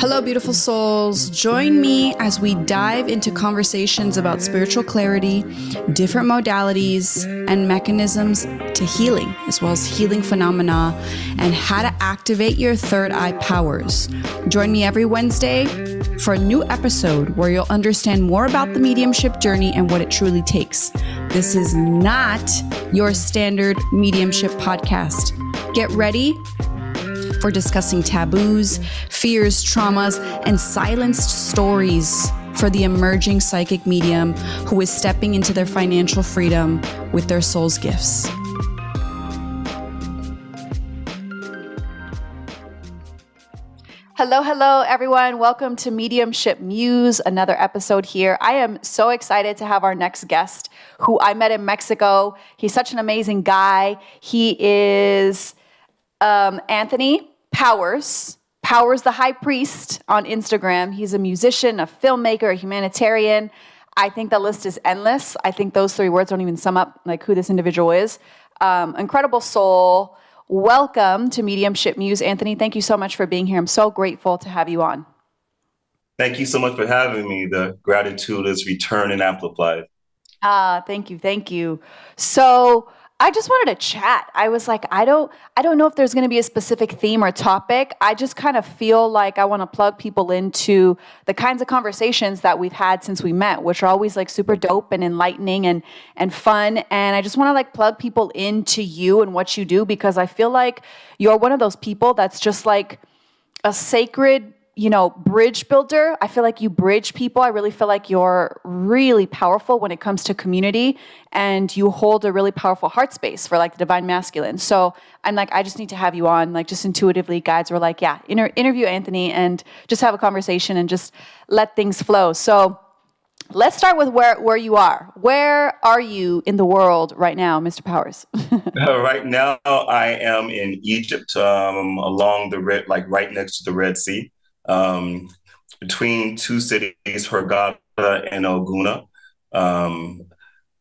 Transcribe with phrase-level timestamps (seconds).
[0.00, 1.28] Hello, beautiful souls.
[1.28, 5.42] Join me as we dive into conversations about spiritual clarity,
[5.92, 10.94] different modalities, and mechanisms to healing, as well as healing phenomena,
[11.38, 14.08] and how to activate your third eye powers.
[14.48, 15.66] Join me every Wednesday
[16.18, 20.10] for a new episode where you'll understand more about the mediumship journey and what it
[20.10, 20.92] truly takes.
[21.30, 22.50] This is not
[22.92, 25.30] your standard mediumship podcast.
[25.74, 26.36] Get ready
[27.40, 34.34] for discussing taboos, fears, traumas, and silenced stories for the emerging psychic medium
[34.66, 36.80] who is stepping into their financial freedom
[37.12, 38.26] with their soul's gifts.
[44.16, 45.38] Hello, hello, everyone.
[45.38, 48.36] Welcome to Mediumship Muse, another episode here.
[48.40, 50.69] I am so excited to have our next guest
[51.00, 52.36] who I met in Mexico.
[52.56, 53.96] He's such an amazing guy.
[54.20, 55.54] He is
[56.20, 58.36] um, Anthony Powers.
[58.62, 60.92] Powers the High Priest on Instagram.
[60.92, 63.50] He's a musician, a filmmaker, a humanitarian.
[63.96, 65.36] I think the list is endless.
[65.42, 68.18] I think those three words don't even sum up like who this individual is.
[68.60, 70.16] Um, incredible soul.
[70.48, 72.54] Welcome to Mediumship Muse, Anthony.
[72.54, 73.58] Thank you so much for being here.
[73.58, 75.06] I'm so grateful to have you on.
[76.18, 77.46] Thank you so much for having me.
[77.46, 79.84] The gratitude is returned and amplified.
[80.42, 81.80] Ah, thank you, thank you.
[82.16, 82.88] So
[83.22, 84.30] I just wanted to chat.
[84.34, 86.92] I was like, I don't I don't know if there's going to be a specific
[86.92, 87.94] theme or topic.
[88.00, 91.68] I just kind of feel like I want to plug people into the kinds of
[91.68, 95.66] conversations that we've had since we met, which are always like super dope and enlightening
[95.66, 95.82] and
[96.16, 96.78] and fun.
[96.90, 100.16] And I just want to like plug people into you and what you do because
[100.16, 100.80] I feel like
[101.18, 102.98] you're one of those people that's just like
[103.64, 106.16] a sacred you know, bridge builder.
[106.20, 107.42] I feel like you bridge people.
[107.42, 110.96] I really feel like you're really powerful when it comes to community
[111.32, 114.58] and you hold a really powerful heart space for like the divine masculine.
[114.58, 116.52] So I'm like, I just need to have you on.
[116.52, 120.76] Like, just intuitively, guides were like, yeah, inter- interview Anthony and just have a conversation
[120.76, 121.12] and just
[121.48, 122.32] let things flow.
[122.32, 122.78] So
[123.52, 125.12] let's start with where, where you are.
[125.16, 127.84] Where are you in the world right now, Mr.
[127.84, 128.24] Powers?
[128.34, 133.64] uh, right now, I am in Egypt um, along the red, like right next to
[133.64, 134.30] the Red Sea
[134.70, 135.28] um,
[135.80, 137.78] between two cities, Hurghada
[138.30, 139.06] and El Gouna.
[139.52, 140.26] Um,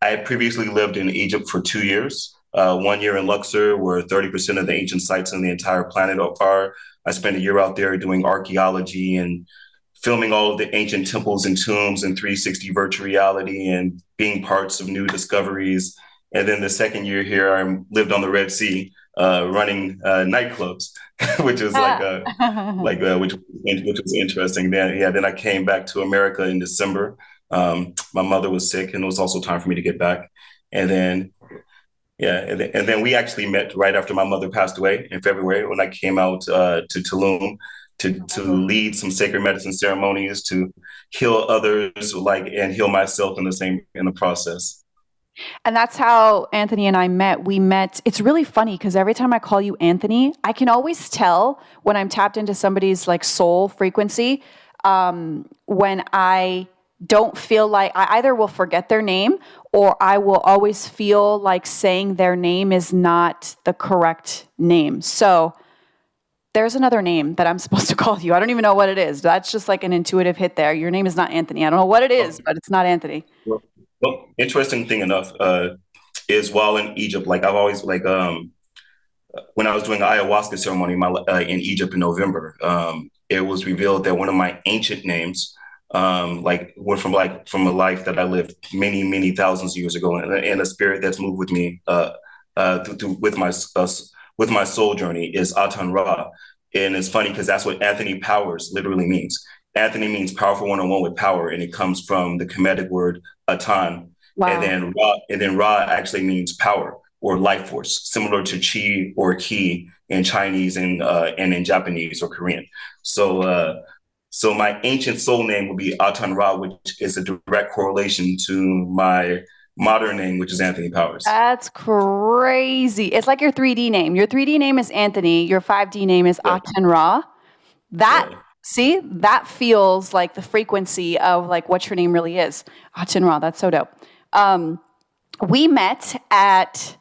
[0.01, 4.59] I previously lived in Egypt for two years, uh, one year in Luxor, where 30%
[4.59, 6.75] of the ancient sites on the entire planet are.
[7.05, 9.47] I spent a year out there doing archaeology and
[10.03, 14.79] filming all of the ancient temples and tombs in 360 virtual reality and being parts
[14.79, 15.97] of new discoveries.
[16.31, 20.23] And then the second year here, I lived on the Red Sea, uh, running uh,
[20.25, 20.91] nightclubs,
[21.41, 22.23] which is like a,
[22.81, 24.71] like uh, which which was interesting.
[24.71, 27.17] Then yeah, then I came back to America in December.
[27.51, 30.31] Um, my mother was sick, and it was also time for me to get back.
[30.71, 31.33] And then
[32.17, 35.21] yeah, and then, and then we actually met right after my mother passed away in
[35.21, 37.57] February when I came out uh, to Tulum
[37.99, 40.73] to to lead some sacred medicine ceremonies to
[41.11, 44.78] heal others, like and heal myself in the same in the process.
[45.63, 47.45] And that's how Anthony and I met.
[47.45, 51.09] We met, it's really funny because every time I call you Anthony, I can always
[51.09, 54.43] tell when I'm tapped into somebody's like soul frequency
[54.83, 56.67] um, when I
[57.05, 59.37] don't feel like I either will forget their name
[59.71, 65.01] or I will always feel like saying their name is not the correct name.
[65.01, 65.53] So
[66.53, 68.33] there's another name that I'm supposed to call you.
[68.33, 69.21] I don't even know what it is.
[69.21, 70.73] That's just like an intuitive hit there.
[70.73, 71.65] Your name is not Anthony.
[71.65, 73.25] I don't know what it is, but it's not Anthony.
[74.01, 75.69] Well, interesting thing enough uh,
[76.27, 78.51] is while in Egypt, like I've always like um,
[79.55, 83.65] when I was doing ayahuasca ceremony my, uh, in Egypt in November, um, it was
[83.65, 85.55] revealed that one of my ancient names,
[85.91, 89.77] um, like went from like from a life that I lived many many thousands of
[89.81, 92.11] years ago, and, and a spirit that's moved with me uh,
[92.55, 92.83] uh,
[93.19, 93.87] with my uh,
[94.37, 96.29] with my soul journey is Aten Ra,
[96.73, 99.43] and it's funny because that's what Anthony Powers literally means.
[99.75, 103.21] Anthony means powerful one on one with power, and it comes from the Kemetic word
[103.47, 104.09] Atan.
[104.35, 104.47] Wow.
[104.47, 109.13] And then Ra, and then Ra actually means power or life force, similar to Chi
[109.17, 112.65] or Ki in Chinese and uh, and in Japanese or Korean.
[113.03, 113.81] So uh,
[114.29, 118.85] so my ancient soul name would be Atan Ra, which is a direct correlation to
[118.85, 119.41] my
[119.77, 121.23] modern name, which is Anthony Powers.
[121.25, 123.07] That's crazy.
[123.07, 124.15] It's like your 3D name.
[124.15, 125.45] Your 3D name is Anthony.
[125.45, 126.57] Your 5D name is yeah.
[126.57, 127.23] Aten Ra.
[127.91, 128.37] That yeah.
[128.61, 132.63] See, that feels like the frequency of like what your name really is.
[132.99, 133.89] Aten Ra, that's so dope.
[134.33, 134.79] Um,
[135.41, 136.97] we met at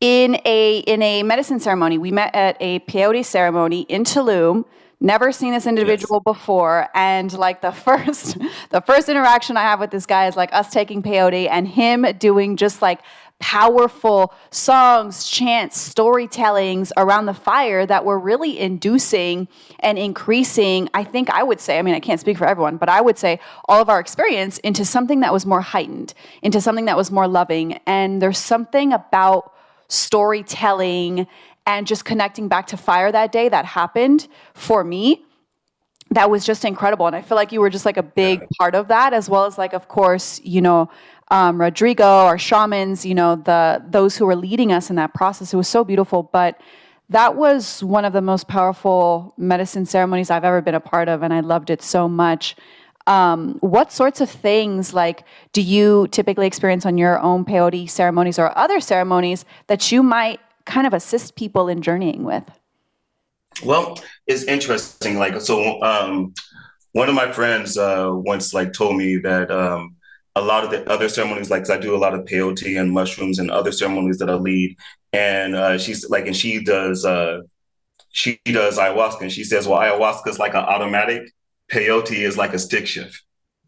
[0.00, 1.98] in a in a medicine ceremony.
[1.98, 4.64] We met at a peyote ceremony in Tulum.
[5.00, 6.34] Never seen this individual yes.
[6.36, 8.36] before, and like the first
[8.70, 12.04] the first interaction I have with this guy is like us taking peyote and him
[12.18, 13.00] doing just like
[13.40, 19.46] powerful songs, chants, storytellings around the fire that were really inducing
[19.80, 20.88] and increasing.
[20.92, 23.16] I think I would say, I mean, I can't speak for everyone, but I would
[23.16, 23.38] say
[23.68, 27.28] all of our experience into something that was more heightened, into something that was more
[27.28, 27.78] loving.
[27.86, 29.52] And there's something about
[29.88, 31.26] storytelling
[31.66, 35.24] and just connecting back to fire that day that happened for me
[36.10, 38.74] that was just incredible and i feel like you were just like a big part
[38.74, 40.88] of that as well as like of course you know
[41.30, 45.52] um, rodrigo our shamans you know the those who were leading us in that process
[45.52, 46.60] it was so beautiful but
[47.10, 51.22] that was one of the most powerful medicine ceremonies i've ever been a part of
[51.22, 52.56] and i loved it so much
[53.06, 58.38] um, what sorts of things like do you typically experience on your own peyote ceremonies
[58.38, 62.44] or other ceremonies that you might kind of assist people in journeying with
[63.64, 65.18] well, it's interesting.
[65.18, 66.34] Like, so um,
[66.92, 69.96] one of my friends uh, once like told me that um,
[70.38, 73.38] a lot of the other ceremonies, like I do a lot of peyote and mushrooms
[73.38, 74.76] and other ceremonies that I lead,
[75.12, 77.40] and uh, she's like, and she does uh,
[78.10, 81.30] she does ayahuasca, and she says, well, ayahuasca is like an automatic,
[81.70, 83.22] peyote is like a stick shift.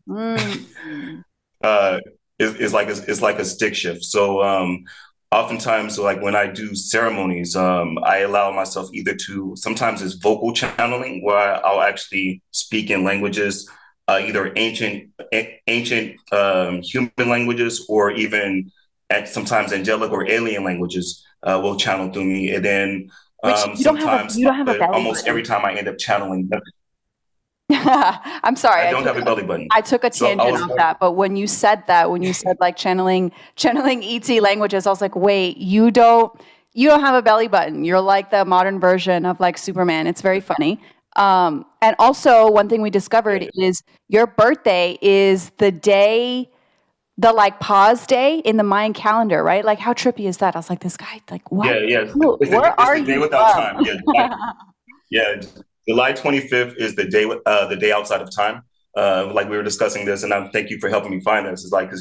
[0.09, 1.25] Mm.
[1.63, 1.99] uh,
[2.39, 4.05] is, is like a, it's like a stick shift.
[4.05, 4.85] So um,
[5.33, 10.53] oftentimes like when i do ceremonies um, i allow myself either to sometimes it's vocal
[10.53, 13.71] channeling where i'll actually speak in languages
[14.11, 18.71] uh, either ancient a- ancient um, human languages or even
[19.09, 23.09] at sometimes angelic or alien languages uh, will channel through me and then
[23.45, 26.51] um, sometimes a, almost every time i end up channeling
[27.73, 28.89] I'm sorry.
[28.89, 29.69] I don't have a belly button.
[29.71, 32.57] I took a tangent so off that, but when you said that, when you said
[32.59, 36.33] like channeling channeling ET languages, I was like, wait, you don't
[36.73, 37.85] you don't have a belly button.
[37.85, 40.09] You're like the modern version of like Superman.
[40.09, 40.81] It's very funny.
[41.17, 46.51] Um, and also, one thing we discovered is your birthday is the day,
[47.19, 49.65] the like pause day in the Mayan calendar, right?
[49.65, 50.55] Like, how trippy is that?
[50.55, 51.67] I was like, this guy, like, what?
[51.67, 52.13] Yeah, yeah.
[52.13, 53.85] Where it's are the you without from?
[53.85, 54.01] time.
[54.15, 54.35] Yeah,
[55.11, 55.43] yeah.
[55.89, 58.63] July 25th is the day uh, the day outside of time.
[58.97, 61.65] Uh, like we were discussing this, and I thank you for helping me find this.
[61.65, 61.93] Is like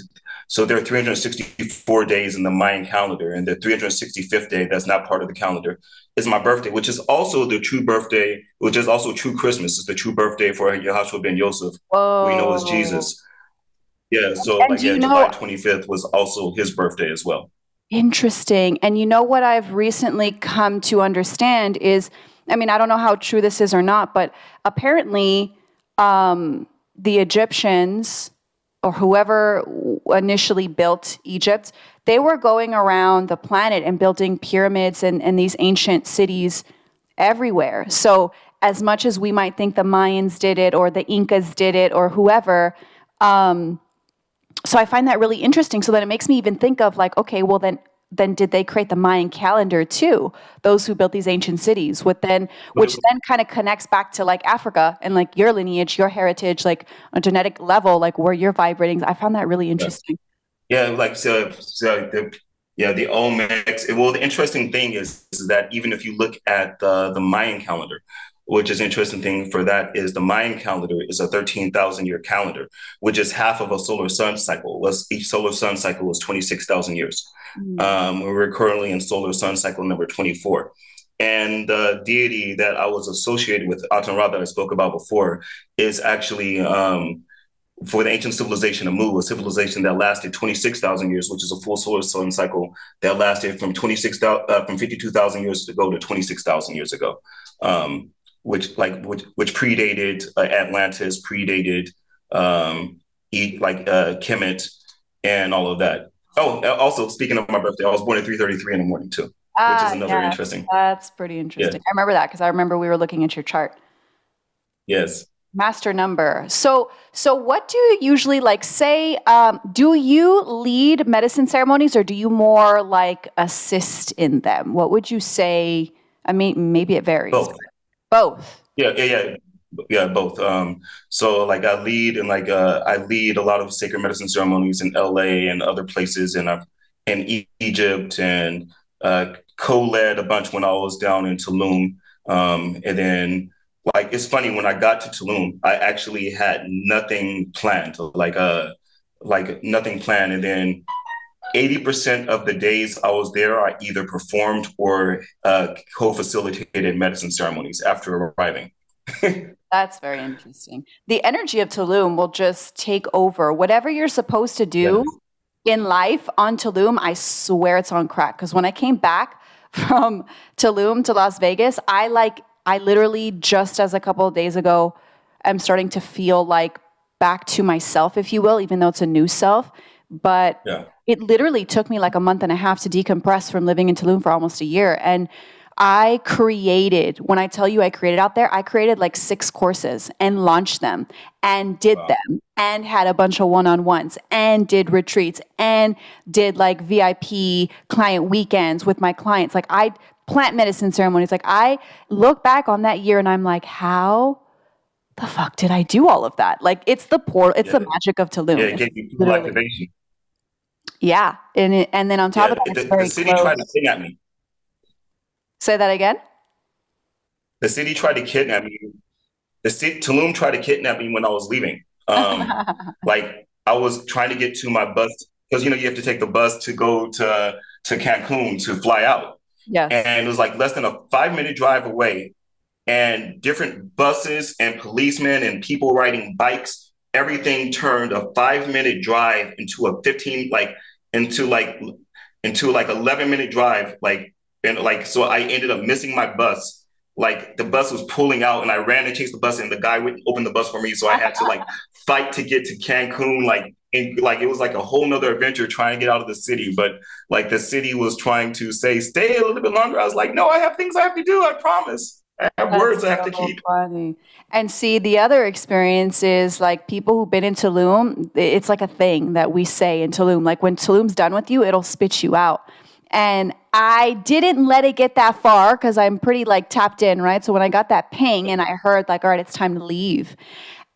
[0.48, 5.08] so there are 364 days in the Mayan calendar, and the 365th day that's not
[5.08, 5.80] part of the calendar
[6.16, 9.78] is my birthday, which is also the true birthday, which is also true Christmas.
[9.78, 12.28] It's the true birthday for Yahshua ben Yosef, Whoa.
[12.28, 13.24] we know as Jesus.
[14.10, 17.52] Yeah, so and like yeah, July 25th was also his birthday as well.
[17.92, 18.80] Interesting.
[18.82, 22.10] And you know what I've recently come to understand is
[22.50, 24.34] I mean, I don't know how true this is or not, but
[24.66, 25.56] apparently
[25.98, 26.68] um,
[27.02, 28.32] the Egyptians
[28.84, 29.64] or whoever
[30.08, 31.72] initially built Egypt,
[32.06, 36.64] they were going around the planet and building pyramids and, and these ancient cities
[37.18, 37.86] everywhere.
[37.90, 38.32] So,
[38.62, 41.94] as much as we might think the Mayans did it or the Incas did it
[41.94, 42.76] or whoever,
[43.22, 43.80] um,
[44.66, 45.82] so I find that really interesting.
[45.82, 47.80] So then it makes me even think of like, okay, well then
[48.12, 50.34] then did they create the Mayan calendar too?
[50.64, 54.26] Those who built these ancient cities, with then which then kind of connects back to
[54.26, 58.34] like Africa and like your lineage, your heritage, like on a genetic level, like where
[58.34, 59.04] you're vibrating.
[59.04, 60.18] I found that really interesting.
[60.70, 62.36] Yeah, like so, so the
[62.78, 63.96] yeah the Olmecs.
[63.96, 67.62] Well, the interesting thing is, is that even if you look at the the Mayan
[67.62, 68.02] calendar,
[68.50, 72.68] which is interesting thing for that is the Mayan calendar is a 13,000 year calendar,
[73.00, 74.82] which is half of a solar sun cycle.
[75.12, 77.32] Each solar sun cycle is 26,000 years.
[77.60, 77.80] Mm-hmm.
[77.80, 80.72] Um, we're currently in solar sun cycle number 24.
[81.20, 85.44] And the deity that I was associated with, Aten Ra, that I spoke about before,
[85.78, 87.26] is actually um,
[87.86, 91.62] for the ancient civilization of Mu, a civilization that lasted 26,000 years, which is a
[91.62, 96.76] full solar sun cycle that lasted from 26, uh, from 52,000 years ago to 26,000
[96.76, 97.22] years ago,
[97.62, 98.10] um,
[98.50, 101.92] which like which, which predated uh, Atlantis, predated
[102.32, 103.00] um,
[103.32, 104.68] like uh, Kemet,
[105.24, 106.10] and all of that.
[106.36, 109.26] Oh, also speaking of my birthday, I was born at 3:33 in the morning too,
[109.26, 110.66] which is ah, another interesting.
[110.72, 111.76] That's pretty interesting.
[111.76, 111.88] Yeah.
[111.88, 113.76] I remember that because I remember we were looking at your chart.
[114.88, 115.28] Yes.
[115.54, 116.46] Master number.
[116.48, 118.64] So, so what do you usually like?
[118.64, 124.74] Say, um, do you lead medicine ceremonies, or do you more like assist in them?
[124.74, 125.92] What would you say?
[126.26, 127.32] I mean, maybe it varies.
[127.32, 127.56] Both.
[128.12, 128.62] Both.
[128.76, 129.36] Yeah, yeah, yeah.
[129.90, 130.40] Yeah both.
[130.40, 134.28] Um so like i lead and like uh i lead a lot of sacred medicine
[134.28, 136.66] ceremonies in la and other places and i've
[137.06, 141.96] in e- egypt and uh co-led a bunch when i was down in tulum.
[142.28, 143.52] Um and then
[143.94, 147.98] like it's funny when i got to tulum i actually had nothing planned.
[148.00, 148.74] Like uh
[149.22, 150.34] like nothing planned.
[150.34, 150.84] And then
[151.56, 157.32] 80% of the days I was there, I either performed or uh, co facilitated medicine
[157.32, 158.72] ceremonies after arriving.
[159.72, 160.86] That's very interesting.
[161.08, 165.06] The energy of Tulum will just take over whatever you're supposed to do.
[165.66, 168.38] in life on Tulum, I swear it's on crack.
[168.38, 169.40] Because when I came back
[169.72, 170.26] from
[170.58, 174.96] Tulum to Las Vegas, I like, I literally just as a couple of days ago,
[175.46, 176.80] I'm starting to feel like
[177.20, 179.72] back to myself, if you will, even though it's a new self.
[180.10, 180.86] But yeah.
[181.10, 183.96] It literally took me like a month and a half to decompress from living in
[183.96, 185.00] Tulum for almost a year.
[185.02, 185.28] And
[185.80, 190.12] I created, when I tell you I created out there, I created like six courses
[190.20, 191.08] and launched them
[191.42, 192.08] and did wow.
[192.10, 195.96] them and had a bunch of one on ones and did retreats and
[196.30, 199.56] did like VIP client weekends with my clients.
[199.56, 199.94] Like I
[200.28, 201.32] plant medicine ceremonies.
[201.32, 204.42] Like I look back on that year and I'm like, how
[205.16, 206.62] the fuck did I do all of that?
[206.62, 207.80] Like it's the portal, it's yeah.
[207.80, 208.60] the magic of Tulum.
[208.60, 209.88] Yeah, it you activation.
[211.00, 213.42] Yeah, and it, and then on top yeah, of that, the, the city close.
[213.42, 214.18] tried to kidnap me.
[215.62, 216.18] Say that again.
[217.62, 218.78] The city tried to kidnap me.
[219.64, 221.84] The city, Tulum tried to kidnap me when I was leaving.
[222.08, 222.52] Um,
[223.06, 226.02] like I was trying to get to my bus because you know you have to
[226.02, 229.40] take the bus to go to to Cancun to fly out.
[229.68, 232.34] Yeah, and it was like less than a five minute drive away,
[232.88, 236.92] and different buses and policemen and people riding bikes.
[237.14, 240.76] Everything turned a five minute drive into a fifteen like
[241.14, 241.82] into like
[242.44, 246.78] into like 11 minute drive like and like so i ended up missing my bus.
[247.18, 249.80] Like the bus was pulling out and i ran and chased the bus and the
[249.80, 251.62] guy wouldn't open the bus for me so i had to like
[252.08, 255.68] fight to get to cancun like and like it was like a whole nother adventure
[255.68, 259.02] trying to get out of the city but like the city was trying to say
[259.02, 260.00] stay a little bit longer.
[260.00, 262.72] I was like no i have things i have to do i promise I have
[262.72, 263.62] That's words I have to keep.
[263.68, 264.16] Funny.
[264.52, 268.88] And see, the other experience is like people who've been in Tulum, it's like a
[268.88, 270.44] thing that we say in Tulum.
[270.44, 272.70] Like when Tulum's done with you, it'll spit you out.
[273.12, 277.44] And I didn't let it get that far because I'm pretty like tapped in, right?
[277.44, 279.84] So when I got that ping and I heard like, all right, it's time to
[279.84, 280.36] leave.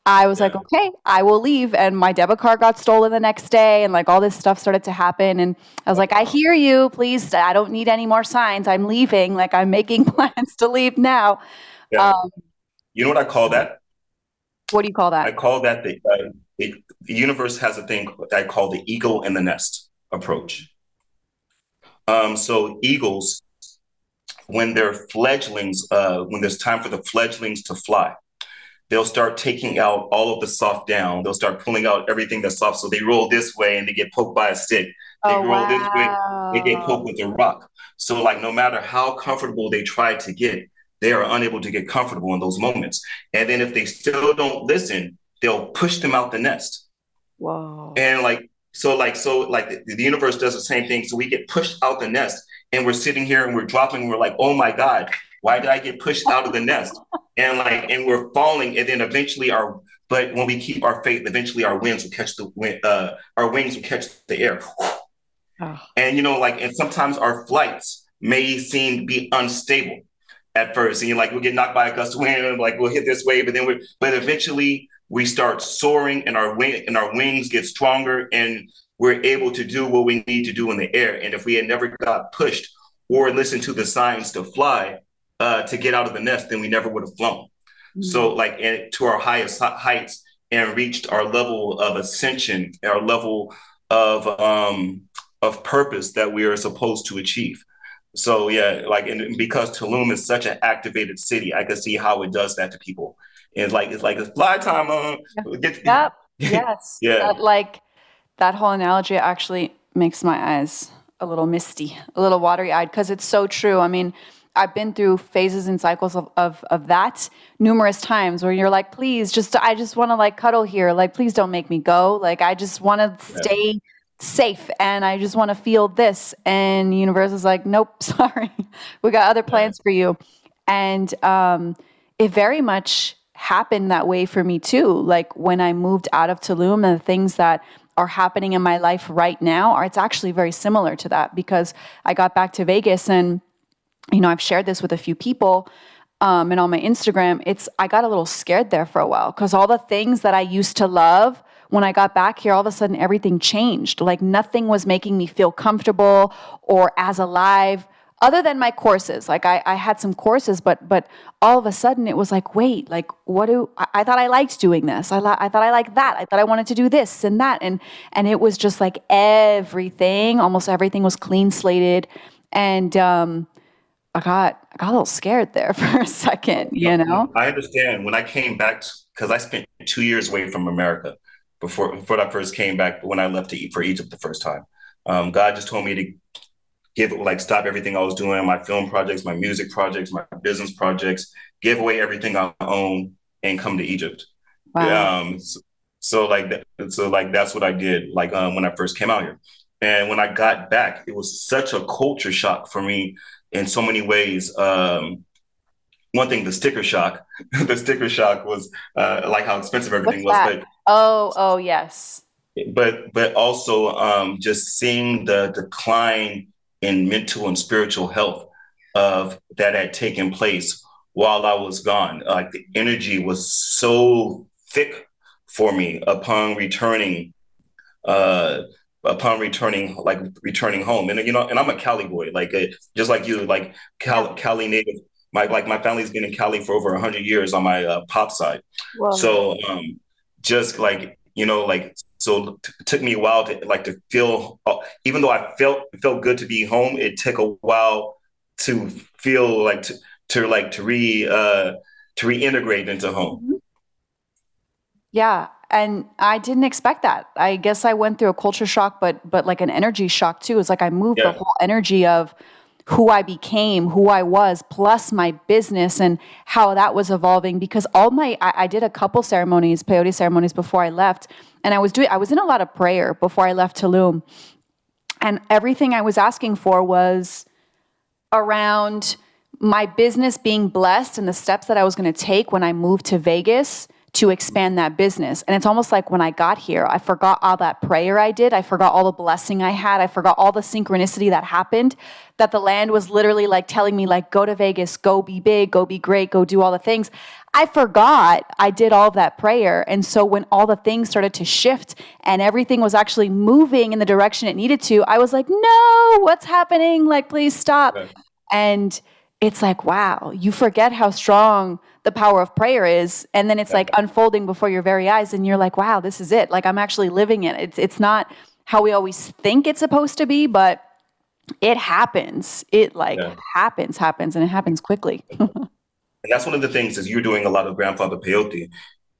[0.05, 0.45] I was yeah.
[0.47, 1.73] like, okay, I will leave.
[1.73, 4.83] And my debit card got stolen the next day, and like all this stuff started
[4.85, 5.39] to happen.
[5.39, 5.55] And
[5.85, 6.89] I was like, I hear you.
[6.89, 8.67] Please, I don't need any more signs.
[8.67, 9.35] I'm leaving.
[9.35, 11.39] Like, I'm making plans to leave now.
[11.91, 12.09] Yeah.
[12.09, 12.29] Um,
[12.93, 13.79] you know what I call that?
[14.71, 15.27] What do you call that?
[15.27, 19.23] I call that the, uh, the, the universe has a thing I call the eagle
[19.23, 20.69] in the nest approach.
[22.07, 23.43] Um, so, eagles,
[24.47, 28.15] when they're fledglings, uh, when there's time for the fledglings to fly,
[28.89, 31.23] they'll start taking out all of the soft down.
[31.23, 32.77] They'll start pulling out everything that's soft.
[32.77, 34.87] So they roll this way and they get poked by a stick.
[35.25, 35.69] They oh, roll wow.
[35.69, 37.69] this way, they get poked with a rock.
[37.97, 41.87] So like no matter how comfortable they try to get, they are unable to get
[41.87, 43.01] comfortable in those moments.
[43.33, 46.87] And then if they still don't listen, they'll push them out the nest.
[47.39, 47.93] Wow.
[47.97, 51.03] And like so like so like the, the universe does the same thing.
[51.03, 54.09] So we get pushed out the nest and we're sitting here and we're dropping, and
[54.09, 55.09] we're like, oh my God,
[55.43, 56.97] why did I get pushed out of the nest?
[57.35, 61.27] And like, and we're falling, and then eventually our, but when we keep our faith,
[61.27, 64.61] eventually our wings will catch the wind, uh, our wings will catch the air.
[65.59, 65.79] Oh.
[65.97, 69.99] And you know, like, and sometimes our flights may seem to be unstable
[70.55, 72.79] at first, and you're like, we'll get knocked by a gust of wind, and like
[72.79, 76.85] we'll hit this wave, but then we, but eventually we start soaring, and our wing
[76.87, 80.71] and our wings get stronger, and we're able to do what we need to do
[80.71, 81.21] in the air.
[81.21, 82.73] And if we had never got pushed
[83.09, 84.99] or listened to the signs to fly,
[85.43, 87.43] uh, to get out of the nest, then we never would have flown.
[87.43, 88.01] Mm-hmm.
[88.03, 93.53] So, like, and to our highest heights and reached our level of ascension, our level
[93.89, 95.01] of um,
[95.41, 97.61] of purpose that we are supposed to achieve.
[98.15, 102.23] So, yeah, like, and because Tulum is such an activated city, I can see how
[102.23, 103.17] it does that to people.
[103.55, 105.17] And it's like it's like it's fly time on.
[105.37, 106.13] Uh, get, yep.
[106.39, 106.99] yes.
[107.01, 107.17] yeah.
[107.17, 107.81] That, like
[108.37, 113.09] that whole analogy actually makes my eyes a little misty, a little watery eyed because
[113.09, 113.79] it's so true.
[113.79, 114.13] I mean,
[114.55, 117.29] I've been through phases and cycles of, of, of that
[117.59, 120.93] numerous times where you're like, please, just I just want to like cuddle here.
[120.93, 122.17] Like, please don't make me go.
[122.17, 123.79] Like, I just want to stay yeah.
[124.19, 126.35] safe and I just want to feel this.
[126.45, 128.51] And the universe is like, nope, sorry,
[129.01, 129.83] we got other plans yeah.
[129.83, 130.17] for you.
[130.67, 131.75] And um,
[132.19, 134.87] it very much happened that way for me too.
[134.87, 137.63] Like when I moved out of Tulum and the things that
[137.97, 141.73] are happening in my life right now are it's actually very similar to that because
[142.05, 143.41] I got back to Vegas and
[144.11, 145.69] you know, I've shared this with a few people
[146.21, 147.41] um, and on my Instagram.
[147.45, 150.33] It's I got a little scared there for a while because all the things that
[150.33, 154.01] I used to love when I got back here, all of a sudden everything changed.
[154.01, 157.87] Like nothing was making me feel comfortable or as alive
[158.21, 161.07] other than my courses like I, I, had some courses but but
[161.41, 164.27] all of a sudden it was like wait like what do i, I thought i
[164.27, 166.87] liked doing this I, I thought i liked that i thought i wanted to do
[166.87, 167.81] this and that and
[168.13, 172.07] and it was just like everything almost everything was clean slated
[172.53, 173.45] and um
[174.15, 177.31] I got I got a little scared there for a second, you know.
[177.35, 178.83] I understand when I came back
[179.15, 181.15] because I spent two years away from America
[181.59, 184.41] before before I first came back when I left to eat for Egypt the first
[184.41, 184.65] time.
[185.05, 186.13] Um, God just told me to
[186.95, 190.71] give like stop everything I was doing, my film projects, my music projects, my business
[190.71, 194.25] projects, give away everything I own, and come to Egypt.
[194.75, 195.21] Wow.
[195.21, 195.59] Um, so,
[195.99, 198.09] so, like that, so like that's what I did.
[198.11, 199.39] Like um, when I first came out here,
[199.81, 203.17] and when I got back, it was such a culture shock for me
[203.53, 204.55] in so many ways.
[204.57, 205.25] Um,
[206.11, 207.25] one thing, the sticker shock,
[207.65, 210.55] the sticker shock was uh, like how expensive everything What's was.
[210.55, 210.59] That?
[210.59, 212.21] But oh, oh yes.
[212.71, 216.49] But but also um, just seeing the decline
[216.81, 218.47] in mental and spiritual health
[218.93, 220.83] of that had taken place
[221.13, 222.23] while I was gone.
[222.25, 225.07] Like the energy was so thick
[225.47, 227.33] for me upon returning,
[228.05, 228.63] uh,
[229.03, 231.09] upon returning, like returning home.
[231.09, 234.33] And you know, and I'm a Cali boy, like uh, just like you, like Cali,
[234.35, 234.95] Cali native.
[235.31, 238.31] My like my family's been in Cali for over hundred years on my uh, pop
[238.31, 238.61] side.
[239.13, 239.99] So um,
[240.41, 244.59] just like you know, like so it took me a while to like to feel,
[244.65, 248.17] uh, even though I felt felt good to be home, it took a while
[248.59, 249.95] to feel like to,
[250.29, 251.73] to like to re uh,
[252.17, 253.59] to reintegrate into home.
[255.11, 257.25] Yeah, and I didn't expect that.
[257.35, 260.59] I guess I went through a culture shock, but but like an energy shock too.
[260.59, 261.31] It's like I moved yeah.
[261.31, 262.33] the whole energy of
[262.85, 267.57] who I became, who I was, plus my business and how that was evolving.
[267.57, 271.27] Because all my, I, I, did a couple ceremonies, peyote ceremonies before I left,
[271.63, 274.21] and I was doing, I was in a lot of prayer before I left Tulum,
[275.21, 277.45] and everything I was asking for was
[278.33, 279.15] around
[279.59, 282.73] my business being blessed and the steps that I was going to take when I
[282.73, 285.41] moved to Vegas to expand that business.
[285.43, 288.53] And it's almost like when I got here, I forgot all that prayer I did.
[288.53, 290.01] I forgot all the blessing I had.
[290.01, 291.95] I forgot all the synchronicity that happened.
[292.37, 295.71] That the land was literally like telling me, like, go to Vegas, go be big,
[295.71, 297.09] go be great, go do all the things.
[297.55, 299.83] I forgot I did all of that prayer.
[299.87, 303.99] And so when all the things started to shift and everything was actually moving in
[303.99, 307.07] the direction it needed to, I was like, no, what's happening?
[307.07, 307.95] Like, please stop.
[307.95, 308.11] Okay.
[308.51, 308.99] And
[309.41, 313.27] it's like, wow, you forget how strong the power of prayer is.
[313.33, 315.33] And then it's like unfolding before your very eyes.
[315.33, 316.49] And you're like, wow, this is it.
[316.51, 317.59] Like, I'm actually living it.
[317.59, 318.31] It's, it's not
[318.65, 320.83] how we always think it's supposed to be, but
[321.61, 322.63] it happens.
[322.71, 323.35] It like yeah.
[323.53, 325.23] happens, happens, and it happens quickly.
[325.39, 325.69] and
[326.29, 328.69] that's one of the things is you're doing a lot of grandfather peyote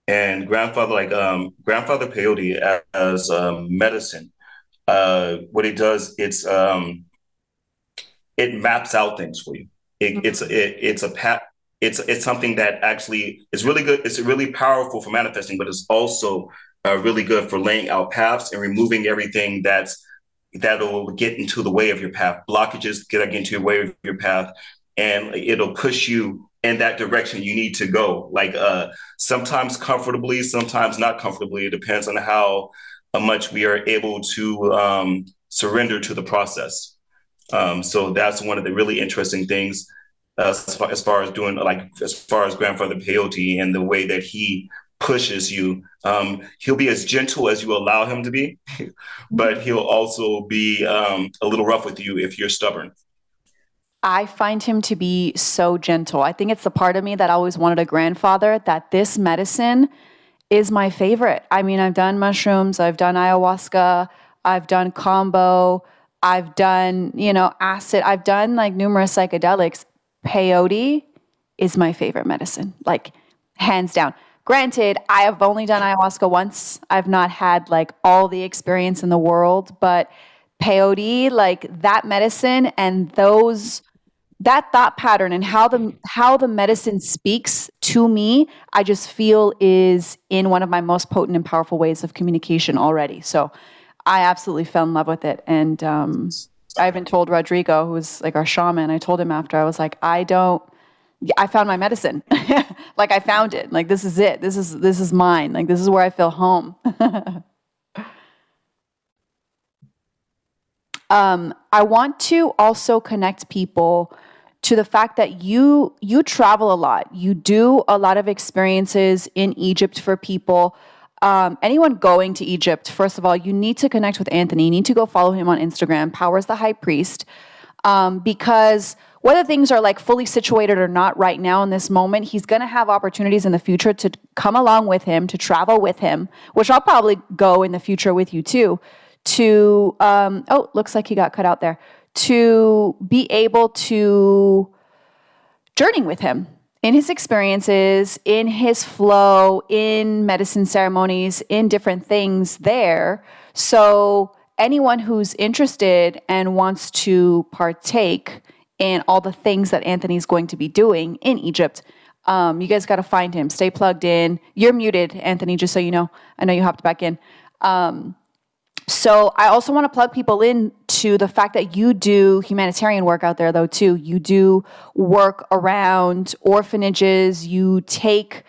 [0.08, 4.32] and grandfather like um, grandfather peyote as, as um, medicine.
[4.88, 7.06] Uh, what it does, it's um,
[8.36, 9.68] it maps out things for you.
[10.00, 10.26] It, mm-hmm.
[10.26, 11.44] It's it, it's a pat.
[11.84, 14.06] It's it's something that actually is really good.
[14.06, 16.50] It's really powerful for manifesting, but it's also
[16.86, 20.02] uh, really good for laying out paths and removing everything that's
[20.54, 22.44] that'll get into the way of your path.
[22.48, 24.54] Blockages get into your way of your path,
[24.96, 28.30] and it'll push you in that direction you need to go.
[28.32, 31.66] Like uh, sometimes comfortably, sometimes not comfortably.
[31.66, 32.72] It depends on how
[33.14, 36.96] much we are able to um, surrender to the process.
[37.52, 39.86] Um, so that's one of the really interesting things
[40.38, 44.08] as, far, as, far, as doing like as far as grandfather peyote and the way
[44.08, 44.70] that he
[45.00, 45.84] pushes you.
[46.04, 48.58] Um, he'll be as gentle as you allow him to be,
[49.32, 52.92] but he'll also be um, a little rough with you if you're stubborn.
[54.02, 56.22] I find him to be so gentle.
[56.22, 59.88] I think it's the part of me that always wanted a grandfather that this medicine
[60.50, 61.44] is my favorite.
[61.50, 64.10] I mean, I've done mushrooms, I've done ayahuasca,
[64.44, 65.84] I've done combo,
[66.22, 69.86] I've done, you know, acid, I've done like numerous psychedelics.
[70.26, 71.04] Peyote
[71.58, 73.12] is my favorite medicine, like
[73.56, 74.14] hands down.
[74.46, 76.80] Granted, I have only done ayahuasca once.
[76.90, 80.12] I've not had like all the experience in the world, but
[80.62, 83.82] peyote, like that medicine and those
[84.40, 89.54] that thought pattern and how the how the medicine speaks to me, I just feel
[89.62, 93.22] is in one of my most potent and powerful ways of communication already.
[93.22, 93.52] So
[94.06, 95.44] I absolutely fell in love with it.
[95.48, 96.30] And um,
[96.78, 99.98] I even told Rodrigo, who's like our shaman, I told him after, I was like,
[100.02, 100.62] I don't,
[101.38, 102.24] I found my medicine.
[102.98, 103.72] like I found it.
[103.72, 104.42] Like this is it.
[104.42, 105.54] This is this is mine.
[105.54, 106.76] Like this is where I feel home.
[111.10, 114.14] um, I want to also connect people
[114.64, 117.14] to the fact that you you travel a lot.
[117.14, 120.76] You do a lot of experiences in Egypt for people
[121.24, 124.66] um, anyone going to Egypt, first of all, you need to connect with Anthony.
[124.66, 127.24] You need to go follow him on Instagram, Powers the High Priest,
[127.86, 132.26] um, because whether things are like fully situated or not right now in this moment,
[132.26, 135.80] he's going to have opportunities in the future to come along with him, to travel
[135.80, 138.82] with him, which I'll probably go in the future with you too.
[139.24, 141.80] To, um, oh, looks like he got cut out there,
[142.16, 144.70] to be able to
[145.78, 146.48] journey with him
[146.84, 153.24] in his experiences, in his flow, in medicine ceremonies, in different things there.
[153.54, 158.42] So, anyone who's interested and wants to partake
[158.80, 161.82] in all the things that Anthony's going to be doing in Egypt,
[162.26, 163.50] um, you guys got to find him.
[163.50, 164.40] Stay plugged in.
[164.54, 166.12] You're muted, Anthony, just so you know.
[166.38, 167.18] I know you hopped back in.
[167.62, 168.16] Um,
[168.88, 170.72] so I also want to plug people in
[171.04, 173.96] to the fact that you do humanitarian work out there though too.
[173.98, 174.64] You do
[174.96, 178.44] work around orphanages, you take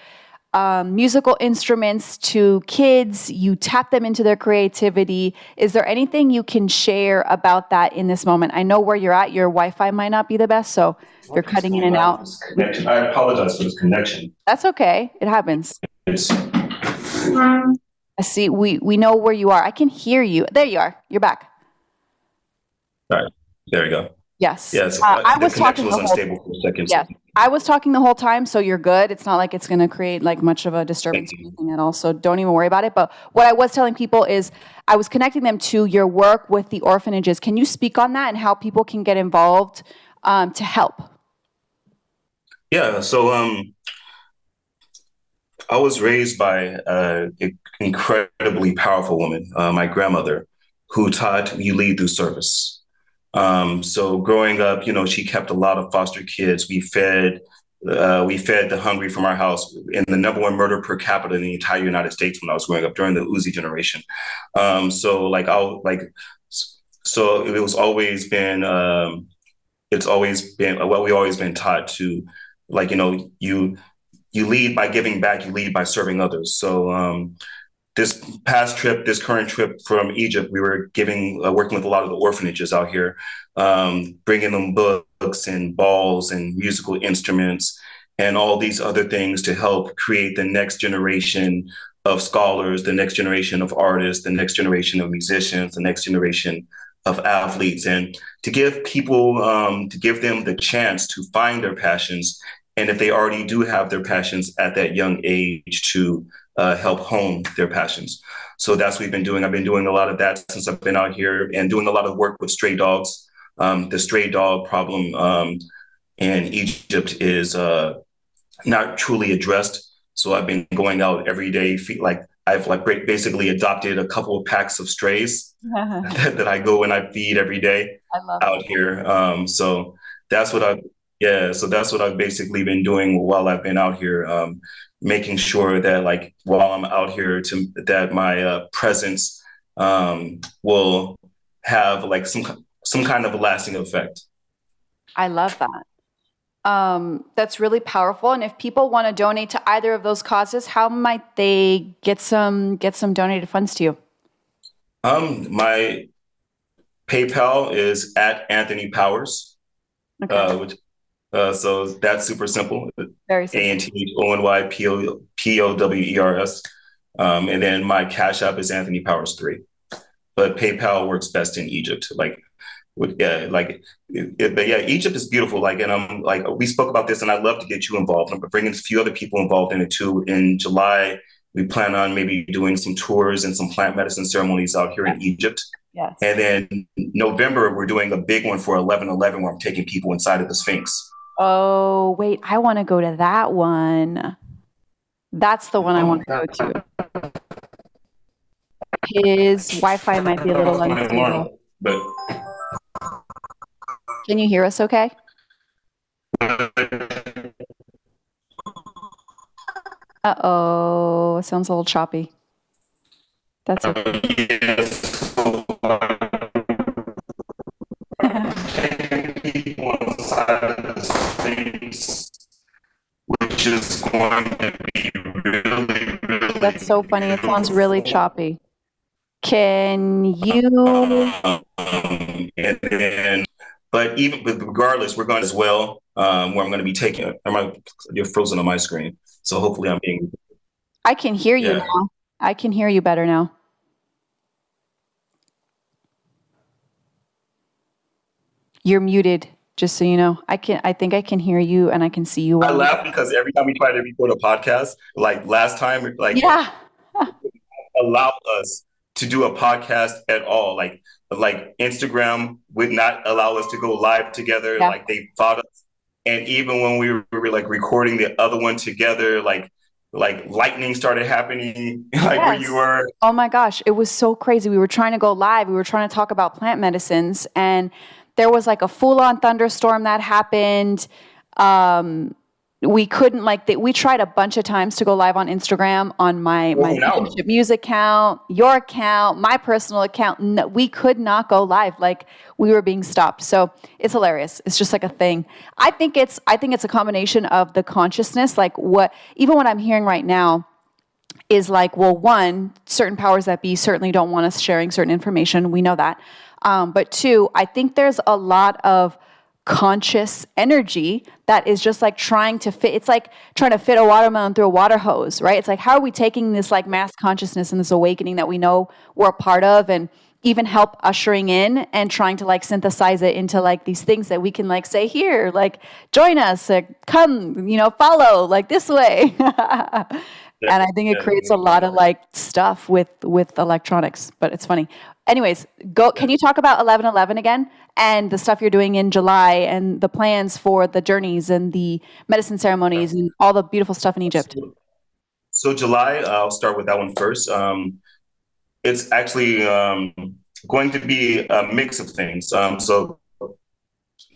[0.52, 5.34] um, musical instruments to kids, you tap them into their creativity.
[5.56, 8.52] Is there anything you can share about that in this moment?
[8.54, 10.96] I know where you're at, your Wi Fi might not be the best, so
[11.34, 12.28] you're cutting in and out.
[12.56, 14.32] I apologize for this connection.
[14.46, 15.80] That's okay, it happens.
[16.06, 16.30] It's
[18.16, 18.48] I see.
[18.48, 19.64] We we know where you are.
[19.64, 20.46] I can hear you.
[20.52, 20.96] There you are.
[21.08, 21.50] You're back.
[23.10, 23.32] All right.
[23.68, 24.10] There we go.
[24.38, 24.72] Yes.
[24.74, 26.10] Yes, Uh, I was talking was the whole.
[26.10, 26.88] unstable for a second.
[26.90, 27.06] Yes.
[27.36, 29.10] I was talking the whole time, so you're good.
[29.10, 31.78] It's not like it's going to create like much of a disturbance or anything at
[31.78, 31.92] all.
[31.92, 32.94] So don't even worry about it.
[32.94, 34.50] But what I was telling people is
[34.86, 37.40] I was connecting them to your work with the orphanages.
[37.40, 39.82] Can you speak on that and how people can get involved
[40.24, 41.02] um, to help?
[42.70, 43.74] Yeah, so um,
[45.70, 50.46] I was raised by uh, an incredibly powerful woman, uh, my grandmother,
[50.90, 52.82] who taught you lead through service.
[53.34, 56.68] Um, so growing up, you know, she kept a lot of foster kids.
[56.68, 57.40] We fed,
[57.88, 59.76] uh, we fed the hungry from our house.
[59.94, 62.66] And the number one murder per capita in the entire United States when I was
[62.66, 64.02] growing up during the Uzi generation.
[64.58, 66.00] Um, so like I'll like,
[67.04, 69.26] so it was always been, um,
[69.90, 72.24] it's always been well, we always been taught to,
[72.68, 73.76] like you know, you
[74.32, 76.54] you lead by giving back, you lead by serving others.
[76.54, 77.36] So um,
[77.96, 81.88] this past trip, this current trip from Egypt, we were giving, uh, working with a
[81.88, 83.16] lot of the orphanages out here,
[83.56, 87.78] um, bringing them books and balls and musical instruments
[88.18, 91.68] and all these other things to help create the next generation
[92.04, 96.66] of scholars, the next generation of artists, the next generation of musicians, the next generation
[97.06, 101.74] of athletes, and to give people, um, to give them the chance to find their
[101.74, 102.40] passions.
[102.76, 106.26] And if they already do have their passions at that young age, to
[106.56, 108.22] uh, help hone their passions.
[108.58, 109.44] So that's what we've been doing.
[109.44, 111.90] I've been doing a lot of that since I've been out here and doing a
[111.90, 113.28] lot of work with stray dogs.
[113.58, 115.58] Um, the stray dog problem um,
[116.18, 117.94] in Egypt is uh,
[118.64, 119.90] not truly addressed.
[120.14, 124.44] So I've been going out every day, like I've like basically adopted a couple of
[124.44, 126.00] packs of strays I
[126.36, 127.98] that I go and I feed every day
[128.42, 129.04] out here.
[129.04, 129.96] Um, so
[130.30, 130.80] that's what I,
[131.20, 131.52] yeah.
[131.52, 134.60] So that's what I've basically been doing while I've been out here, um,
[135.04, 139.40] making sure that like while I'm out here, to that my uh, presence
[139.76, 141.16] um, will
[141.62, 144.22] have like some some kind of a lasting effect.
[145.14, 146.68] I love that.
[146.68, 148.32] Um, that's really powerful.
[148.32, 152.20] And if people want to donate to either of those causes, how might they get
[152.20, 153.96] some get some donated funds to you?
[155.04, 156.08] Um, my
[157.06, 159.58] PayPal is at Anthony Powers,
[160.22, 160.76] Okay, uh, which
[161.34, 162.90] uh, so that's super simple.
[163.28, 163.70] very A simple.
[163.70, 166.62] N T H O N Y P O P O W E R S.
[167.18, 169.60] Um, and then my Cash App is Anthony Powers three.
[170.36, 172.08] But PayPal works best in Egypt.
[172.16, 172.38] Like,
[172.96, 175.60] with, yeah, like, it, it- but yeah, Egypt is beautiful.
[175.60, 178.32] Like, and I'm like, we spoke about this, and I'd love to get you involved.
[178.32, 180.24] I'm bringing a few other people involved in it too.
[180.26, 181.18] In July,
[181.54, 185.22] we plan on maybe doing some tours and some plant medicine ceremonies out here in
[185.22, 185.64] Egypt.
[185.92, 186.16] Yes.
[186.20, 190.40] And then November, we're doing a big one for 1111 where I'm taking people inside
[190.40, 191.12] of the Sphinx.
[191.38, 194.36] Oh, wait, I want to go to that one.
[195.32, 196.84] That's the one I want to go to.
[199.08, 201.58] His Wi-Fi might be a little unstable.
[201.80, 202.00] But
[204.28, 205.10] Can you hear us okay?
[210.24, 212.32] Uh-oh, it sounds a little choppy.
[213.66, 214.20] That's okay.
[221.44, 222.30] people inside of the Sphinx,
[223.26, 225.10] which is going to be
[225.44, 226.58] really, really.
[226.60, 227.26] That's so funny.
[227.26, 228.58] It sounds really choppy.
[229.42, 231.32] Can you?
[231.44, 233.44] Um, and then,
[233.90, 236.02] but even but regardless, we're going as well.
[236.16, 237.32] Um, where I'm going to be taking.
[237.44, 237.72] I'm
[238.12, 240.32] you're frozen on my screen, so hopefully I'm being.
[241.04, 241.78] I can hear you Yeah.
[241.78, 242.08] now.
[242.40, 243.52] I can hear you better now.
[248.84, 250.38] You're muted, just so you know.
[250.48, 250.80] I can.
[250.84, 252.60] I think I can hear you, and I can see you.
[252.62, 256.36] I laugh because every time we try to record a podcast, like last time, like
[256.36, 256.70] Yeah.
[258.00, 258.84] allow us
[259.16, 260.76] to do a podcast at all.
[260.76, 264.76] Like like Instagram would not allow us to go live together.
[264.78, 264.88] Yeah.
[264.88, 265.84] Like they fought us.
[266.26, 269.70] and even when we were like recording the other one together, like
[270.12, 272.46] like lightning started happening like yes.
[272.46, 275.32] where you were oh my gosh it was so crazy we were trying to go
[275.32, 277.90] live we were trying to talk about plant medicines and
[278.36, 281.06] there was like a full-on thunderstorm that happened
[281.56, 282.34] um,
[282.86, 283.80] we couldn't like that.
[283.80, 286.92] we tried a bunch of times to go live on Instagram on my oh, my
[286.94, 287.26] no.
[287.44, 290.40] music account, your account, my personal account.
[290.40, 291.98] No, we could not go live.
[291.98, 292.26] Like
[292.58, 293.42] we were being stopped.
[293.42, 294.60] So it's hilarious.
[294.66, 295.46] It's just like a thing.
[295.78, 299.66] I think it's I think it's a combination of the consciousness, like what even what
[299.66, 300.66] I'm hearing right now
[301.50, 305.70] is like, well, one, certain powers that be certainly don't want us sharing certain information.
[305.70, 306.18] We know that.
[306.64, 309.16] Um, but two, I think there's a lot of
[309.64, 314.04] conscious energy that is just like trying to fit it's like trying to fit a
[314.04, 315.58] watermelon through a water hose right?
[315.58, 318.58] It's like how are we taking this like mass consciousness and this awakening that we
[318.58, 320.10] know we're a part of and
[320.42, 324.42] even help ushering in and trying to like synthesize it into like these things that
[324.42, 325.78] we can like say here like
[326.12, 329.34] join us like, come you know follow like this way
[330.70, 334.66] and i think it creates a lot of like stuff with with electronics but it's
[334.66, 334.88] funny.
[335.26, 337.70] Anyways go can you talk about 1111 again?
[337.96, 342.00] And the stuff you're doing in july and the plans for the journeys and the
[342.28, 344.54] medicine ceremonies and all the beautiful stuff in egypt.
[344.56, 344.74] So,
[345.50, 347.48] so july i'll start with that one first.
[347.48, 348.00] Um,
[348.82, 350.12] it's actually um,
[350.68, 352.52] going to be a mix of things.
[352.52, 353.18] Um, so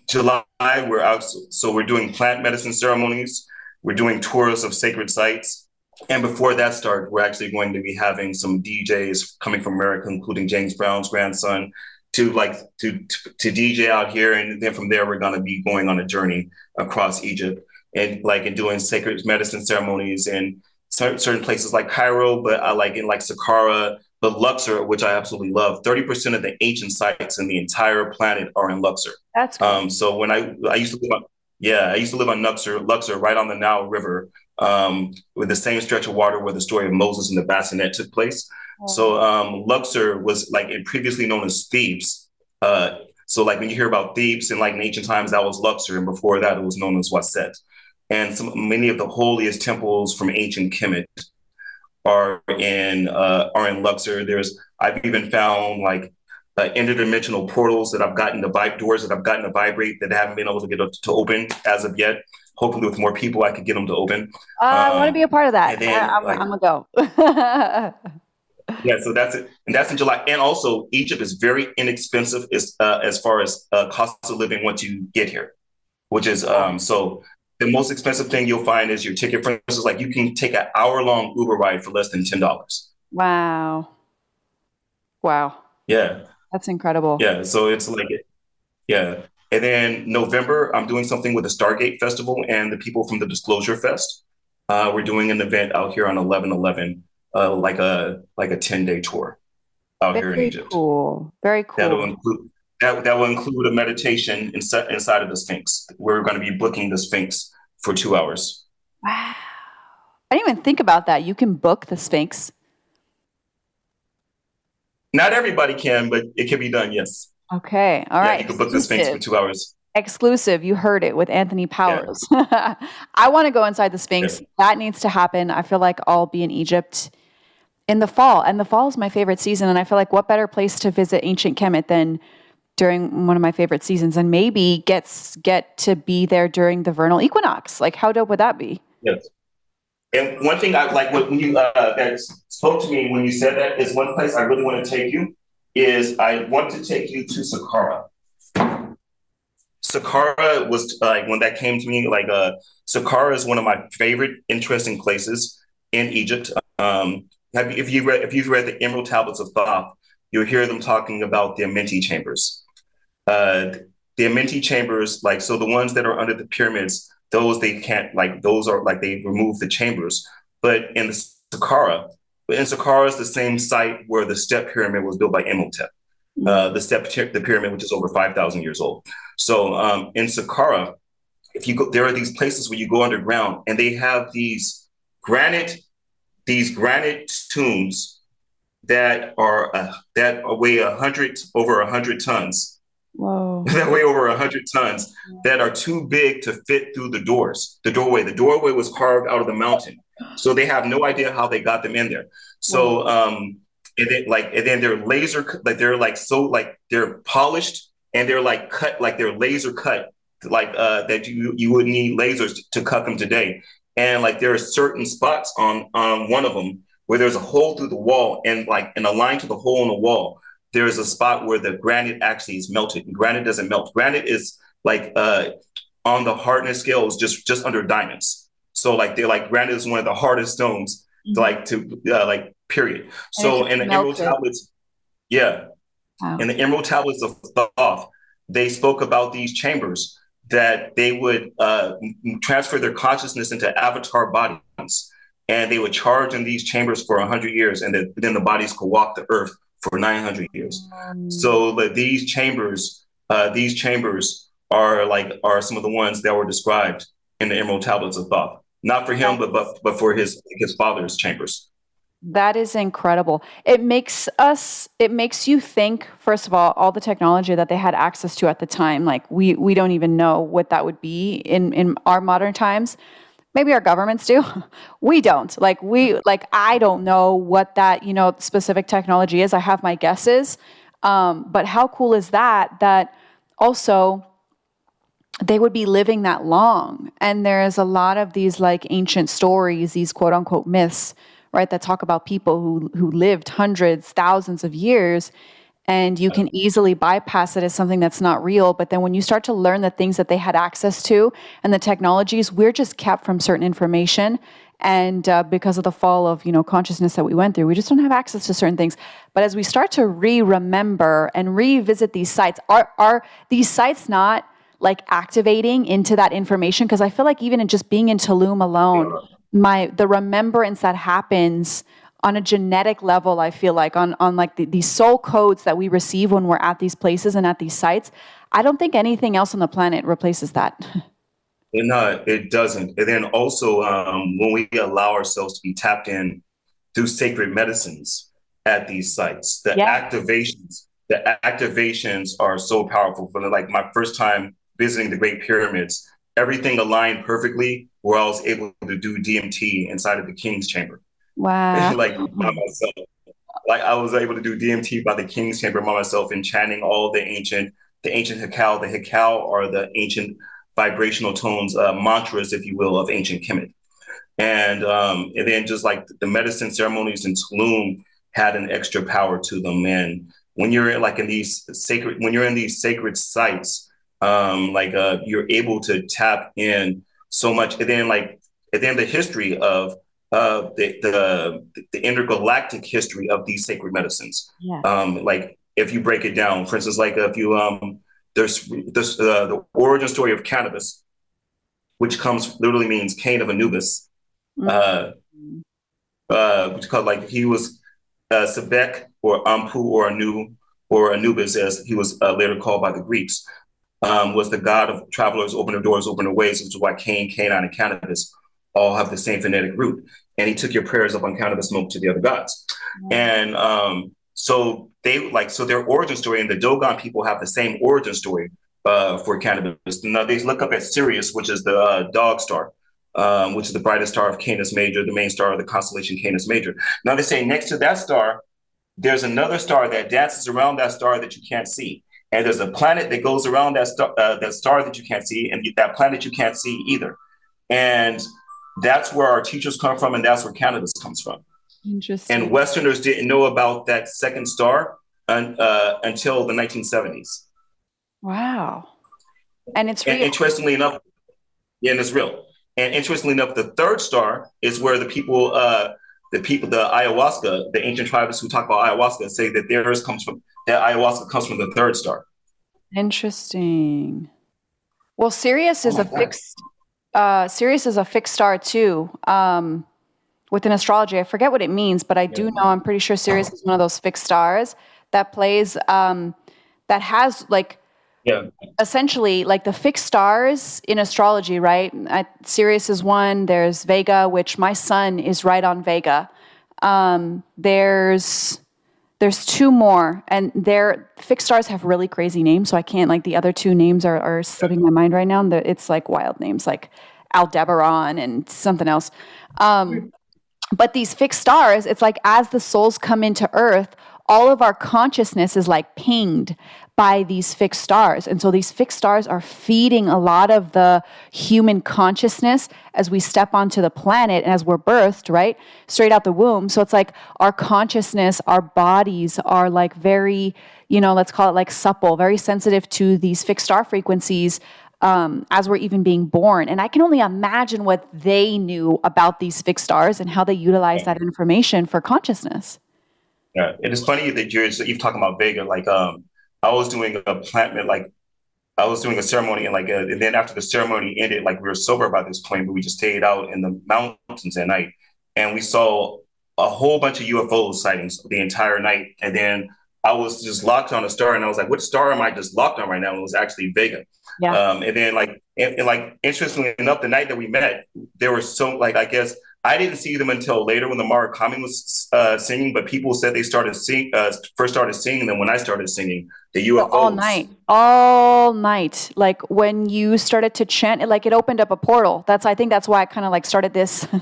[0.08, 0.42] july
[0.88, 3.46] we're out so we're doing plant medicine ceremonies.
[3.82, 5.67] We're doing tours of sacred sites
[6.08, 10.08] and before that started, we're actually going to be having some DJs coming from America,
[10.08, 11.72] including James Brown's grandson,
[12.14, 15.40] to like to to, to DJ out here, and then from there we're going to
[15.40, 20.62] be going on a journey across Egypt and like and doing sacred medicine ceremonies in
[20.90, 25.50] certain places like Cairo, but I like in like Saqqara, but Luxor, which I absolutely
[25.50, 25.82] love.
[25.84, 29.12] Thirty percent of the ancient sites in the entire planet are in Luxor.
[29.34, 29.68] That's cool.
[29.68, 29.90] um.
[29.90, 31.22] So when I I used to live on
[31.60, 35.48] yeah I used to live on Luxor, Luxor, right on the Nile River um, with
[35.48, 38.48] the same stretch of water where the story of Moses and the bassinet took place.
[38.86, 42.28] So um, Luxor was like previously known as Thebes.
[42.62, 45.58] Uh, so like when you hear about Thebes in like in ancient times, that was
[45.58, 47.54] Luxor, and before that it was known as Waset.
[48.08, 51.06] And some many of the holiest temples from ancient Kemet
[52.04, 54.24] are in uh, are in Luxor.
[54.24, 56.12] There's I've even found like
[56.56, 60.12] uh, interdimensional portals that I've gotten to vibe doors that I've gotten to vibrate that
[60.12, 62.22] I haven't been able to get to open as of yet
[62.58, 64.32] hopefully with more people, I could get them to open.
[64.60, 65.78] Uh, I want to be a part of that.
[65.78, 66.86] Then, I, am like, gonna go.
[68.84, 70.24] yeah, so that's it, and that's in July.
[70.26, 74.64] And also, Egypt is very inexpensive as uh, as far as uh, cost of living
[74.64, 75.54] once you get here,
[76.08, 77.22] which is um, so.
[77.60, 79.42] The most expensive thing you'll find is your ticket.
[79.42, 82.38] For instance, like you can take an hour long Uber ride for less than ten
[82.38, 82.88] dollars.
[83.10, 83.88] Wow.
[85.22, 85.58] Wow.
[85.88, 86.26] Yeah.
[86.52, 87.16] That's incredible.
[87.20, 87.42] Yeah.
[87.42, 88.06] So it's like,
[88.86, 89.22] yeah.
[89.50, 93.26] And then November, I'm doing something with the Stargate Festival and the people from the
[93.26, 94.24] Disclosure Fest.
[94.68, 97.02] Uh, we're doing an event out here on 1111,
[97.34, 99.38] uh, like a like a 10 day tour
[100.02, 100.70] out Very here in Egypt.
[100.70, 101.32] Cool.
[101.42, 101.76] Very cool.
[101.78, 105.86] That'll include that, that will include a meditation inside, inside of the Sphinx.
[105.98, 107.50] We're going to be booking the Sphinx
[107.82, 108.64] for two hours.
[109.02, 109.34] Wow.
[110.30, 111.24] I didn't even think about that.
[111.24, 112.52] You can book the Sphinx.
[115.12, 117.32] Not everybody can, but it can be done, yes.
[117.52, 118.04] Okay.
[118.10, 118.40] All yeah, right.
[118.40, 119.74] You can book the Sphinx for two hours.
[119.94, 120.62] Exclusive.
[120.62, 122.18] You heard it with Anthony Powers.
[122.30, 122.74] Yeah.
[123.14, 124.40] I want to go inside the Sphinx.
[124.40, 124.46] Yeah.
[124.58, 125.50] That needs to happen.
[125.50, 127.10] I feel like I'll be in Egypt
[127.88, 128.42] in the fall.
[128.42, 129.68] And the fall is my favorite season.
[129.68, 132.20] And I feel like what better place to visit ancient Kemet than
[132.78, 136.92] during one of my favorite seasons and maybe gets get to be there during the
[136.92, 137.80] vernal equinox.
[137.80, 138.80] Like how dope would that be?
[139.02, 139.28] Yes.
[140.14, 143.56] And one thing I like when you uh, that spoke to me when you said
[143.56, 145.36] that is one place I really want to take you
[145.78, 148.04] is I want to take you to Saqqara.
[149.84, 152.52] Saqqara was like when that came to me, like uh,
[152.86, 155.58] Saqqara is one of my favorite, interesting places
[155.92, 156.50] in Egypt.
[156.78, 159.94] Um, have, if you read, if you've read the Emerald Tablets of Thoth,
[160.32, 162.64] you'll hear them talking about the Amenti chambers.
[163.26, 163.76] Uh,
[164.16, 168.14] the Amenti chambers, like so, the ones that are under the pyramids, those they can't
[168.14, 170.26] like those are like they remove the chambers.
[170.60, 172.10] But in the Saqqara,
[172.48, 175.90] but in Saqqara is the same site where the step pyramid was built by Imhotep.
[176.44, 179.04] Uh, the step the pyramid, which is over five thousand years old.
[179.36, 180.94] So um, in Saqqara,
[181.54, 184.88] if you go, there are these places where you go underground, and they have these
[185.20, 185.78] granite,
[186.46, 188.20] these granite tombs
[188.84, 192.80] that are uh, that weigh a hundred over a hundred tons.
[193.12, 193.64] Whoa.
[193.68, 195.12] that weigh over a hundred tons
[195.44, 197.80] that are too big to fit through the doors.
[197.84, 198.22] The doorway.
[198.22, 199.98] The doorway was carved out of the mountain.
[200.36, 202.26] So they have no idea how they got them in there.
[202.60, 203.58] So um
[203.96, 208.28] and then like and then they're laser like they're like so like they're polished and
[208.28, 210.12] they're like cut like they're laser cut
[210.44, 213.62] like uh, that you you would need lasers to cut them today.
[213.96, 217.76] And like there are certain spots on on one of them where there's a hole
[217.76, 220.40] through the wall, and like in a line to the hole in the wall,
[220.72, 223.06] there is a spot where the granite actually is melted.
[223.06, 223.92] And granite doesn't melt.
[223.94, 225.50] Granite is like uh,
[226.04, 228.47] on the hardness scale is just just under diamonds.
[228.78, 231.34] So like they're like granite is one of the hardest stones mm-hmm.
[231.34, 233.10] to like to uh, like period.
[233.32, 234.70] So in the emerald tablets,
[235.28, 235.66] yeah,
[236.20, 236.38] wow.
[236.38, 238.08] in the emerald tablets of Thoth,
[238.48, 240.18] they spoke about these chambers
[240.50, 241.92] that they would uh,
[242.40, 245.12] transfer their consciousness into avatar bodies,
[245.48, 248.72] and they would charge in these chambers for hundred years, and then, then the bodies
[248.72, 250.88] could walk the earth for 900 years.
[250.92, 256.22] Um, so like, these chambers, uh, these chambers are like are some of the ones
[256.22, 257.06] that were described
[257.40, 258.57] in the Emerald Tablets of Thoth.
[258.82, 261.68] Not for him, but but but for his his father's chambers.
[262.22, 263.42] That is incredible.
[263.64, 267.76] It makes us it makes you think first of all all the technology that they
[267.76, 271.00] had access to at the time like we we don't even know what that would
[271.00, 272.96] be in in our modern times.
[273.54, 274.44] Maybe our governments do.
[275.00, 275.60] we don't.
[275.60, 279.52] Like we like I don't know what that, you know, specific technology is.
[279.52, 280.58] I have my guesses.
[281.04, 283.14] Um, but how cool is that that
[283.58, 284.26] also
[285.42, 287.12] they would be living that long.
[287.20, 291.14] And there's a lot of these like ancient stories, these quote unquote myths,
[291.52, 295.32] right, that talk about people who who lived hundreds, thousands of years.
[295.86, 298.74] And you can easily bypass it as something that's not real.
[298.74, 301.72] But then when you start to learn the things that they had access to and
[301.72, 304.38] the technologies, we're just kept from certain information.
[304.80, 307.74] And uh, because of the fall of you know consciousness that we went through, we
[307.74, 308.96] just don't have access to certain things.
[309.32, 314.44] But as we start to re-remember and revisit these sites, are are these sites not
[314.80, 318.62] like activating into that information because I feel like even in just being in Tulum
[318.62, 319.12] alone,
[319.52, 321.84] my the remembrance that happens
[322.22, 325.76] on a genetic level, I feel like on on like the, these soul codes that
[325.76, 328.10] we receive when we're at these places and at these sites,
[328.52, 330.86] I don't think anything else on the planet replaces that.
[331.72, 332.98] No, it doesn't.
[332.98, 336.42] And then also um, when we allow ourselves to be tapped in
[336.94, 338.30] through sacred medicines
[338.64, 340.08] at these sites, the yeah.
[340.08, 343.28] activations, the activations are so powerful.
[343.30, 348.44] For like my first time visiting the Great Pyramids, everything aligned perfectly where I was
[348.46, 351.00] able to do DMT inside of the King's Chamber.
[351.36, 351.94] Wow.
[351.96, 352.92] like by myself.
[353.66, 356.82] Like I was able to do DMT by the King's Chamber by myself and chanting
[356.82, 358.80] all the ancient, the ancient Hekau.
[358.80, 360.38] The Hekau are the ancient
[360.74, 363.74] vibrational tones, uh, mantras, if you will, of ancient Kemet.
[364.38, 369.40] And um, and then just like the medicine ceremonies in Tulum had an extra power
[369.40, 369.84] to them.
[369.84, 373.87] And when you're like in these sacred, when you're in these sacred sites,
[374.20, 377.80] um, like uh, you're able to tap in so much.
[377.80, 378.40] And then like
[378.72, 379.94] and then the history of
[380.32, 384.50] uh, the, the the intergalactic history of these sacred medicines.
[384.60, 384.80] Yeah.
[384.82, 388.00] Um, like if you break it down, for instance, like if you um,
[388.34, 391.02] there's this uh, the origin story of cannabis,
[391.98, 394.08] which comes literally means cane of Anubis.
[394.58, 394.68] Mm-hmm.
[394.68, 395.12] Uh,
[396.30, 397.80] uh, which called like he was
[398.30, 400.54] uh, Sebek or Ampu or Anu
[400.90, 403.46] or Anubis as he was uh, later called by the Greeks
[404.02, 407.64] um, was the God of travelers, opening doors, opening ways, which is why Cain, Canaan,
[407.64, 408.32] and cannabis
[408.74, 410.04] all have the same phonetic root.
[410.36, 412.64] And he took your prayers up on cannabis smoke to the other gods.
[413.02, 413.12] Mm-hmm.
[413.12, 417.46] And um, so they like, so their origin story and the Dogon people have the
[417.46, 418.50] same origin story
[418.84, 420.04] uh, for cannabis.
[420.04, 422.72] Now they look up at Sirius, which is the uh, dog star.
[423.14, 426.18] Um, which is the brightest star of Canis Major, the main star of the constellation
[426.22, 426.76] Canis Major.
[427.04, 428.44] Now they say next to that star,
[428.96, 432.68] there's another star that dances around that star that you can't see and there's a
[432.68, 435.96] planet that goes around that star, uh, that star that you can't see, and that
[435.96, 437.16] planet you can't see either.
[437.70, 438.24] And
[438.82, 441.44] that's where our teachers come from, and that's where cannabis comes from.
[441.84, 442.36] Interesting.
[442.36, 447.44] And Westerners didn't know about that second star un, uh, until the 1970s.
[448.22, 448.88] Wow.
[449.74, 450.16] And it's real.
[450.16, 450.98] And interestingly enough,
[451.80, 452.44] yeah, and it's real.
[452.76, 455.92] And interestingly enough, the third star is where the people, uh,
[456.32, 460.24] the people, the ayahuasca, the ancient tribes who talk about ayahuasca say that theirs comes
[460.24, 462.26] from that ayahuasca comes from the third star.
[462.94, 464.30] Interesting.
[465.16, 466.18] Well, Sirius is oh a God.
[466.18, 466.62] fixed.
[467.14, 469.10] Uh, Sirius is a fixed star too.
[469.26, 469.86] Um,
[470.50, 472.62] within astrology, I forget what it means, but I do know.
[472.62, 474.76] I'm pretty sure Sirius is one of those fixed stars
[475.10, 475.76] that plays.
[475.88, 476.34] Um,
[476.88, 477.78] that has like.
[478.28, 478.42] Yeah.
[478.80, 481.92] Essentially, like the fixed stars in astrology, right?
[482.44, 483.46] Sirius is one.
[483.46, 486.28] There's Vega, which my sun is right on Vega.
[486.82, 488.60] Um, there's
[489.20, 493.24] there's two more, and their fixed stars have really crazy names, so I can't like
[493.24, 495.40] the other two names are, are slipping my mind right now.
[495.40, 496.90] And it's like wild names, like
[497.34, 499.10] Aldebaran and something else.
[499.58, 500.12] Um,
[500.70, 503.96] but these fixed stars, it's like as the souls come into Earth,
[504.28, 506.54] all of our consciousness is like pinged
[506.98, 508.26] by these fixed stars.
[508.26, 513.20] And so these fixed stars are feeding a lot of the human consciousness as we
[513.20, 515.56] step onto the planet and as we're birthed, right?
[515.86, 516.68] Straight out the womb.
[516.68, 520.56] So it's like our consciousness, our bodies are like very,
[520.88, 524.58] you know, let's call it like supple, very sensitive to these fixed star frequencies.
[525.00, 526.68] Um, as we're even being born.
[526.68, 530.54] And I can only imagine what they knew about these fixed stars and how they
[530.54, 532.80] utilize that information for consciousness.
[533.54, 535.62] Yeah, it is funny that you're you've talking about Vega.
[535.62, 536.24] Like, um,
[536.62, 538.12] I was doing a plant like
[538.78, 541.60] I was doing a ceremony and like, uh, and then after the ceremony ended, like
[541.60, 544.68] we were sober by this point, but we just stayed out in the mountains at
[544.68, 544.92] night,
[545.34, 546.18] and we saw
[546.56, 549.16] a whole bunch of UFO sightings the entire night.
[549.20, 549.68] And then
[550.04, 552.30] I was just locked on a star, and I was like, "What star am I
[552.30, 554.04] just locked on right now?" And it was actually Vega.
[554.40, 554.56] Yeah.
[554.56, 557.86] Um, and then like, and, and like, interestingly enough, the night that we met,
[558.20, 559.34] there were so like, I guess
[559.64, 563.34] I didn't see them until later when the Marakame was uh, singing, but people said
[563.34, 566.92] they started sing uh, first started singing them when I started singing the UFOs.
[566.92, 569.10] All night, all night.
[569.16, 572.24] Like when you started to chant, it like it opened up a portal.
[572.26, 574.06] That's I think that's why I kind of like started this.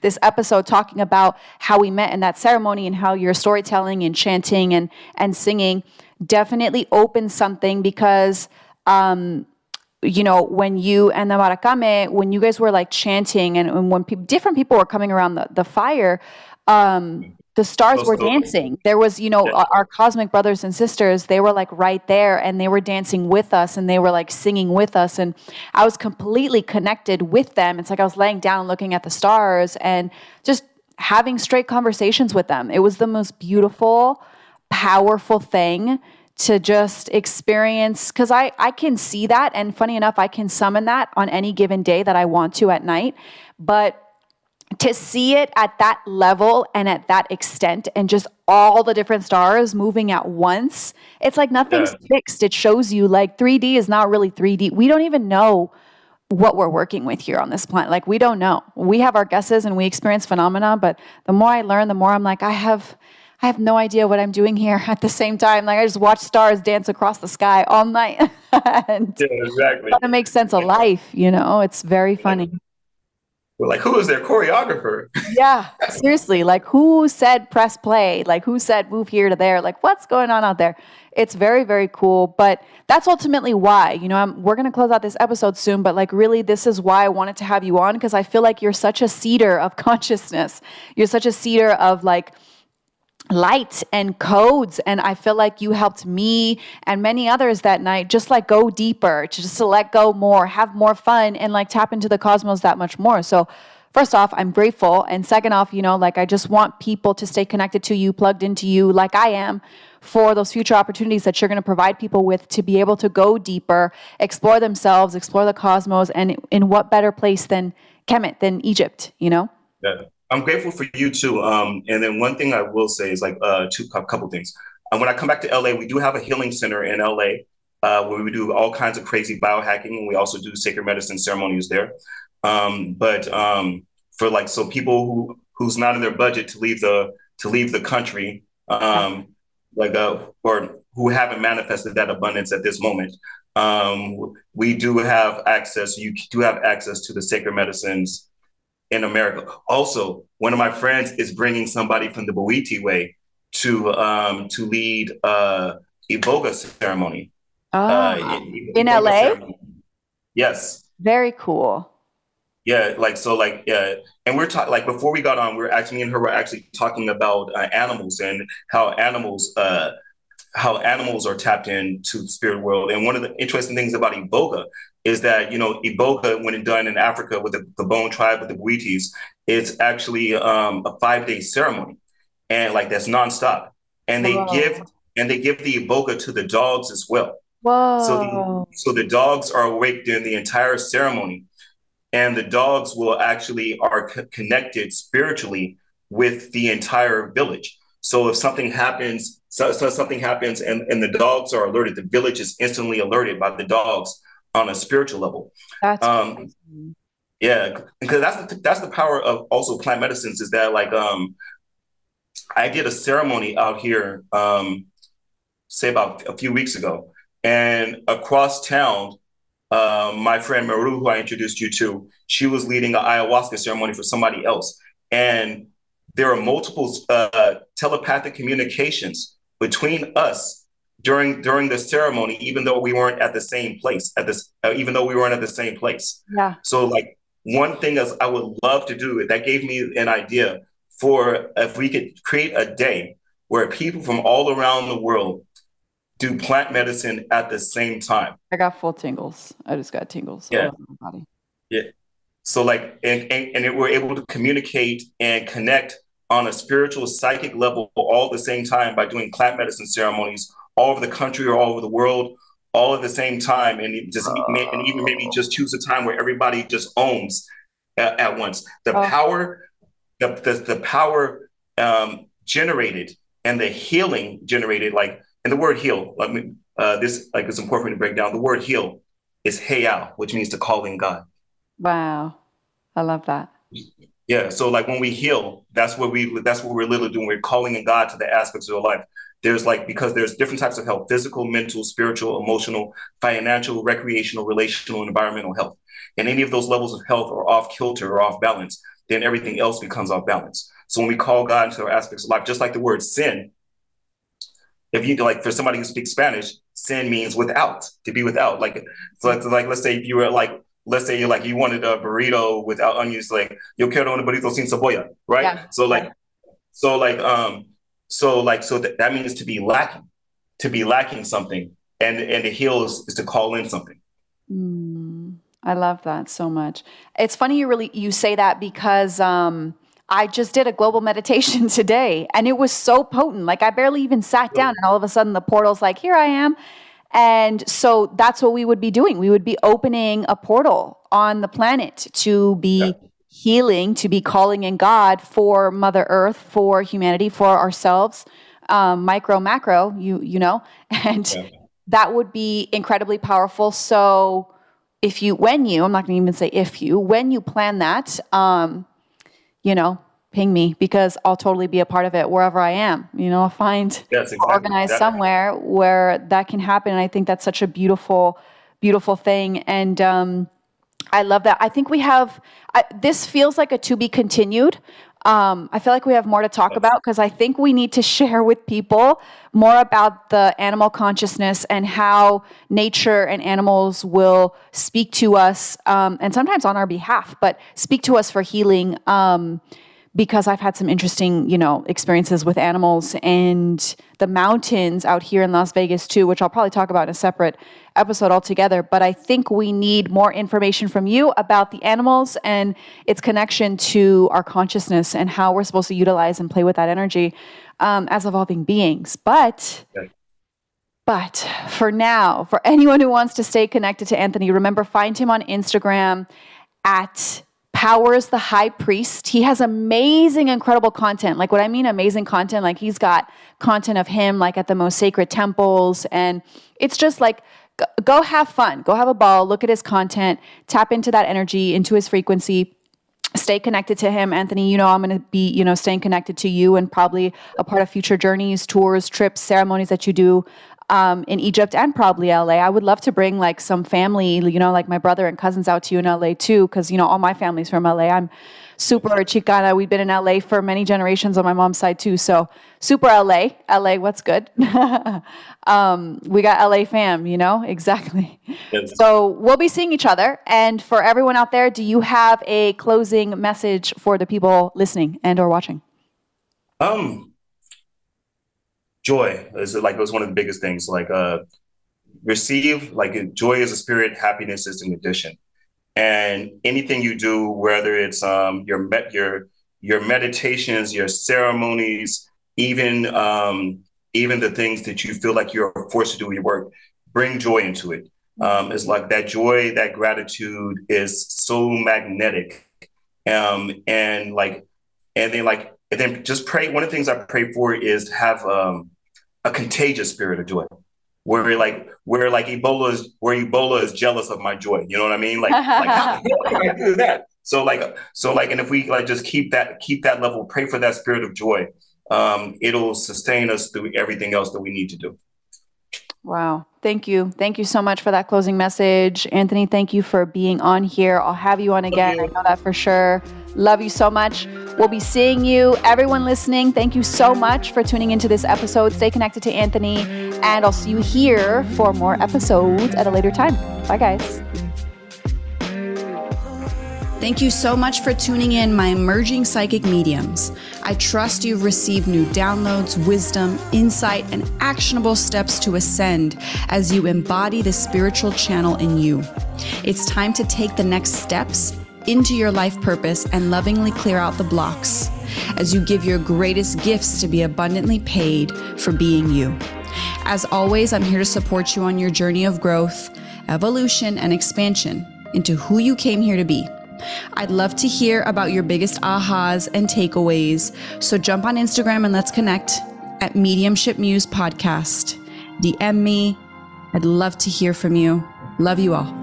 [0.00, 4.12] this episode talking about how we met in that ceremony and how your storytelling and
[4.12, 5.84] chanting and and singing
[6.26, 8.48] definitely opened something because
[8.88, 9.46] um,
[10.02, 13.90] you know, when you and the Marakame, when you guys were like chanting and, and
[13.90, 16.20] when pe- different people were coming around the, the fire,
[16.68, 18.78] um, the stars were dancing.
[18.84, 19.54] There was, you know, yeah.
[19.54, 23.28] our, our, cosmic brothers and sisters, they were like right there and they were dancing
[23.28, 25.18] with us and they were like singing with us.
[25.18, 25.34] And
[25.74, 27.80] I was completely connected with them.
[27.80, 30.12] It's like I was laying down looking at the stars and
[30.44, 30.62] just
[30.98, 32.70] having straight conversations with them.
[32.70, 34.22] It was the most beautiful,
[34.70, 35.98] powerful thing
[36.38, 40.84] to just experience because I, I can see that and funny enough i can summon
[40.84, 43.14] that on any given day that i want to at night.
[43.58, 44.02] But
[44.78, 49.24] to see it at that level and at that extent and just all the different
[49.24, 52.16] stars moving at once it's like nothing's yeah.
[52.16, 52.42] fixed.
[52.42, 55.72] It shows you like 3d is not really 3d we don't even know
[56.28, 57.90] what we're working with here on this planet.
[57.90, 58.62] Like we don't know.
[58.74, 62.12] We have our guesses and we experience phenomena but the more i learn the more
[62.12, 62.96] i'm like i have
[63.40, 65.64] I have no idea what I'm doing here at the same time.
[65.64, 68.18] Like I just watch stars dance across the sky all night.
[68.52, 69.90] and yeah, exactly.
[69.90, 72.50] Trying to make sense of life, you know, it's very funny.
[73.58, 75.08] We're like, who is their choreographer?
[75.32, 76.44] yeah, seriously.
[76.44, 78.22] Like, who said press play?
[78.24, 79.60] Like, who said move here to there?
[79.60, 80.76] Like, what's going on out there?
[81.10, 82.36] It's very, very cool.
[82.38, 85.82] But that's ultimately why, you know, I'm, we're going to close out this episode soon.
[85.82, 88.42] But like, really, this is why I wanted to have you on because I feel
[88.42, 90.60] like you're such a seeder of consciousness.
[90.94, 92.32] You're such a seeder of like,
[93.30, 98.08] light and codes and i feel like you helped me and many others that night
[98.08, 101.68] just like go deeper to just to let go more have more fun and like
[101.68, 103.22] tap into the cosmos that much more.
[103.22, 103.48] So
[103.92, 107.26] first off i'm grateful and second off you know like i just want people to
[107.26, 109.62] stay connected to you plugged into you like i am
[110.00, 113.08] for those future opportunities that you're going to provide people with to be able to
[113.08, 117.72] go deeper explore themselves explore the cosmos and in what better place than
[118.06, 119.48] kemet than egypt you know?
[119.82, 121.42] Yeah I'm grateful for you too.
[121.42, 124.52] Um, and then one thing I will say is like uh, two a couple things.
[124.92, 127.44] Um, when I come back to LA, we do have a healing center in LA
[127.82, 131.18] uh, where we do all kinds of crazy biohacking, and we also do sacred medicine
[131.18, 131.92] ceremonies there.
[132.42, 136.80] Um, but um, for like so people who who's not in their budget to leave
[136.80, 139.28] the to leave the country, um,
[139.76, 143.14] like uh, or who haven't manifested that abundance at this moment,
[143.56, 145.96] um, we do have access.
[145.96, 148.27] You do have access to the sacred medicines
[148.90, 149.46] in America.
[149.66, 153.16] Also, one of my friends is bringing somebody from the Bwiti way
[153.52, 155.74] to um, to lead uh,
[156.10, 157.32] Iboga ceremony.
[157.72, 159.10] Oh, uh, in, in LA.
[159.10, 159.58] Ceremony.
[160.34, 160.84] Yes.
[161.00, 161.90] Very cool.
[162.64, 163.94] Yeah, like so, like yeah,
[164.26, 166.28] and we're talking like before we got on, we are actually me and her were
[166.28, 169.92] actually talking about uh, animals and how animals uh,
[170.54, 172.90] how animals are tapped into the spirit world.
[172.90, 174.66] And one of the interesting things about Iboga
[175.08, 178.50] is that you know Iboga, when it done in Africa with the, Bone tribe with
[178.50, 179.04] the Bwitis,
[179.46, 181.96] it's actually um, a five day ceremony,
[182.50, 183.70] and like that's nonstop.
[184.06, 184.46] And they Whoa.
[184.52, 184.82] give
[185.16, 187.36] and they give the Iboga to the dogs as well.
[187.62, 188.02] Whoa!
[188.06, 191.44] So the, so the dogs are awake during the entire ceremony,
[192.12, 195.78] and the dogs will actually are c- connected spiritually
[196.10, 197.78] with the entire village.
[198.00, 202.02] So if something happens, so, so something happens, and, and the dogs are alerted, the
[202.02, 204.22] village is instantly alerted by the dogs
[204.58, 205.52] on a spiritual level.
[205.80, 206.48] That's um,
[207.40, 211.36] yeah, because that's the, that's the power of also plant medicines is that like um,
[212.56, 214.86] I did a ceremony out here um,
[215.68, 217.12] say about a few weeks ago,
[217.44, 219.14] and across town,
[219.70, 223.94] uh, my friend Maru, who I introduced you to, she was leading an ayahuasca ceremony
[223.94, 224.78] for somebody else,
[225.10, 225.68] and
[226.14, 230.66] there are multiple uh, telepathic communications between us
[231.02, 234.72] during during the ceremony, even though we weren't at the same place at this, uh,
[234.74, 236.22] even though we weren't at the same place.
[236.34, 236.54] Yeah.
[236.62, 240.08] So like one thing is I would love to do it that gave me an
[240.08, 240.60] idea
[241.00, 245.44] for if we could create a day where people from all around the world
[246.18, 248.34] do plant medicine at the same time.
[248.52, 249.54] I got full tingles.
[249.64, 250.48] I just got tingles.
[250.50, 250.70] Yeah.
[251.70, 251.82] Yeah.
[252.42, 255.96] So like and, and, and we're able to communicate and connect
[256.30, 260.52] on a spiritual psychic level all at the same time by doing plant medicine ceremonies
[260.78, 262.36] all over the country or all over the world
[262.72, 266.18] all at the same time and just and even maybe just choose a time where
[266.18, 267.48] everybody just owns
[267.96, 268.66] at, at once.
[268.84, 269.02] The oh.
[269.04, 269.64] power
[270.20, 273.12] the, the, the power um, generated
[273.44, 276.30] and the healing generated like and the word heal like
[276.78, 278.32] uh, this like it's important to break down.
[278.32, 279.00] The word heal
[279.44, 281.24] is heyal which means to call in god.
[281.78, 282.36] Wow.
[282.94, 283.50] I love that.
[284.26, 287.26] Yeah so like when we heal that's what we that's what we're literally doing.
[287.26, 289.04] We're calling in god to the aspects of our life
[289.42, 295.00] there's like because there's different types of health physical mental spiritual emotional financial recreational relational
[295.00, 295.76] and environmental health.
[296.16, 299.58] And any of those levels of health are off kilter or off balance then everything
[299.58, 300.70] else becomes off balance.
[300.88, 303.52] So when we call god into our aspects of life just like the word sin
[304.90, 308.60] if you like for somebody who speaks spanish sin means without to be without.
[308.60, 308.84] Like
[309.18, 311.84] so like, like let's say if you were like let's say you like you wanted
[311.84, 315.42] a burrito without onions like yo quiero un burrito sin cebolla right?
[315.42, 315.66] Yeah.
[315.70, 316.10] so like
[316.72, 317.66] so like um
[318.08, 320.08] so like so that, that means to be lacking,
[320.60, 324.00] to be lacking something, and and to heal is, is to call in something.
[324.50, 326.82] Mm, I love that so much.
[327.18, 329.74] It's funny you really you say that because um,
[330.08, 333.44] I just did a global meditation today, and it was so potent.
[333.44, 336.14] Like I barely even sat down, and all of a sudden the portal's like, here
[336.14, 336.56] I am.
[337.10, 339.18] And so that's what we would be doing.
[339.18, 344.20] We would be opening a portal on the planet to be yeah healing to be
[344.20, 348.24] calling in God for Mother Earth, for humanity, for ourselves,
[348.68, 351.48] um, micro, macro, you you know, and yeah.
[351.86, 353.70] that would be incredibly powerful.
[353.70, 354.54] So
[355.02, 357.78] if you, when you, I'm not going to even say if you, when you plan
[357.78, 358.86] that, um,
[359.62, 359.98] you know,
[360.32, 363.08] ping me because I'll totally be a part of it wherever I am.
[363.14, 364.52] You know, I'll find yes, exactly.
[364.52, 366.92] organized somewhere where that can happen.
[366.92, 368.38] And I think that's such a beautiful,
[368.80, 369.60] beautiful thing.
[369.60, 370.50] And um,
[371.12, 371.56] I love that.
[371.60, 372.40] I think we have
[372.78, 374.78] I, this feels like a to be continued.
[375.24, 377.92] Um, I feel like we have more to talk about because I think we need
[377.92, 379.20] to share with people
[379.52, 386.18] more about the animal consciousness and how nature and animals will speak to us, um,
[386.20, 388.96] and sometimes on our behalf, but speak to us for healing.
[389.06, 389.60] Um,
[390.18, 395.44] because I've had some interesting, you know, experiences with animals and the mountains out here
[395.44, 397.56] in Las Vegas too, which I'll probably talk about in a separate
[397.94, 398.82] episode altogether.
[398.82, 402.74] But I think we need more information from you about the animals and
[403.06, 406.88] its connection to our consciousness and how we're supposed to utilize and play with that
[406.88, 407.32] energy
[407.78, 409.14] um, as evolving beings.
[409.14, 410.10] But okay.
[411.06, 415.30] But for now, for anyone who wants to stay connected to Anthony, remember find him
[415.30, 416.26] on Instagram
[416.84, 419.28] at Powers the High Priest.
[419.28, 421.38] He has amazing, incredible content.
[421.38, 424.74] Like, what I mean, amazing content, like, he's got content of him, like, at the
[424.74, 426.04] most sacred temples.
[426.06, 426.42] And
[426.80, 427.40] it's just like,
[428.02, 431.74] go have fun, go have a ball, look at his content, tap into that energy,
[431.74, 432.74] into his frequency
[433.36, 436.36] stay connected to him anthony you know i'm going to be you know staying connected
[436.36, 440.44] to you and probably a part of future journeys tours trips ceremonies that you do
[440.90, 442.54] um, in Egypt and probably LA.
[442.54, 445.68] I would love to bring like some family, you know, like my brother and cousins
[445.68, 448.08] out to you in LA too, because you know all my family's from LA.
[448.08, 448.30] I'm
[448.78, 449.76] super Chicana.
[449.76, 452.16] We've been in LA for many generations on my mom's side too.
[452.16, 452.48] So
[452.80, 453.96] super LA, LA.
[453.96, 454.50] What's good?
[455.66, 458.40] um, we got LA fam, you know exactly.
[458.72, 458.92] Yes.
[458.96, 460.38] So we'll be seeing each other.
[460.46, 465.18] And for everyone out there, do you have a closing message for the people listening
[465.22, 465.82] and or watching?
[466.80, 467.27] Um,
[469.12, 470.88] joy is like it was one of the biggest things.
[470.96, 471.38] Like uh,
[472.24, 475.32] receive like joy is a spirit, happiness is an addition,
[475.96, 476.38] and
[476.72, 479.32] anything you do, whether it's um, your met your
[479.80, 483.58] your meditations, your ceremonies, even um,
[484.12, 486.64] even the things that you feel like you're forced to do your work,
[487.12, 488.04] bring joy into it.
[488.40, 492.68] Um, it's like that joy, that gratitude is so magnetic,
[493.26, 494.66] um, and like,
[495.16, 496.64] and then like, and then just pray.
[496.72, 498.90] One of the things I pray for is to have um,
[499.44, 500.66] a contagious spirit of joy
[501.28, 504.86] where like where like Ebola is where Ebola is jealous of my joy.
[504.88, 505.42] You know what I mean?
[505.42, 505.62] Like, like
[506.64, 507.26] I do that?
[507.42, 510.66] So like so like and if we like just keep that keep that level, pray
[510.66, 511.66] for that spirit of joy,
[512.10, 515.18] um, it'll sustain us through everything else that we need to do.
[516.24, 516.66] Wow.
[516.80, 517.30] Thank you.
[517.30, 519.26] Thank you so much for that closing message.
[519.32, 521.18] Anthony, thank you for being on here.
[521.18, 522.20] I'll have you on again.
[522.20, 523.22] I know that for sure.
[523.54, 524.46] Love you so much.
[524.78, 525.76] We'll be seeing you.
[525.84, 528.92] Everyone listening, thank you so much for tuning into this episode.
[528.92, 530.02] Stay connected to Anthony,
[530.42, 533.56] and I'll see you here for more episodes at a later time.
[533.88, 534.67] Bye, guys.
[537.20, 540.52] Thank you so much for tuning in, my emerging psychic mediums.
[540.84, 546.36] I trust you've received new downloads, wisdom, insight, and actionable steps to ascend
[546.68, 549.24] as you embody the spiritual channel in you.
[549.82, 554.38] It's time to take the next steps into your life purpose and lovingly clear out
[554.38, 555.10] the blocks
[555.56, 559.58] as you give your greatest gifts to be abundantly paid for being you.
[560.24, 565.04] As always, I'm here to support you on your journey of growth, evolution, and expansion
[565.34, 566.64] into who you came here to be.
[567.34, 570.74] I'd love to hear about your biggest ahas and takeaways.
[571.02, 572.72] So jump on Instagram and let's connect
[573.20, 575.18] at Mediumship Muse Podcast.
[575.60, 576.36] DM me.
[576.94, 578.26] I'd love to hear from you.
[578.58, 579.17] Love you all.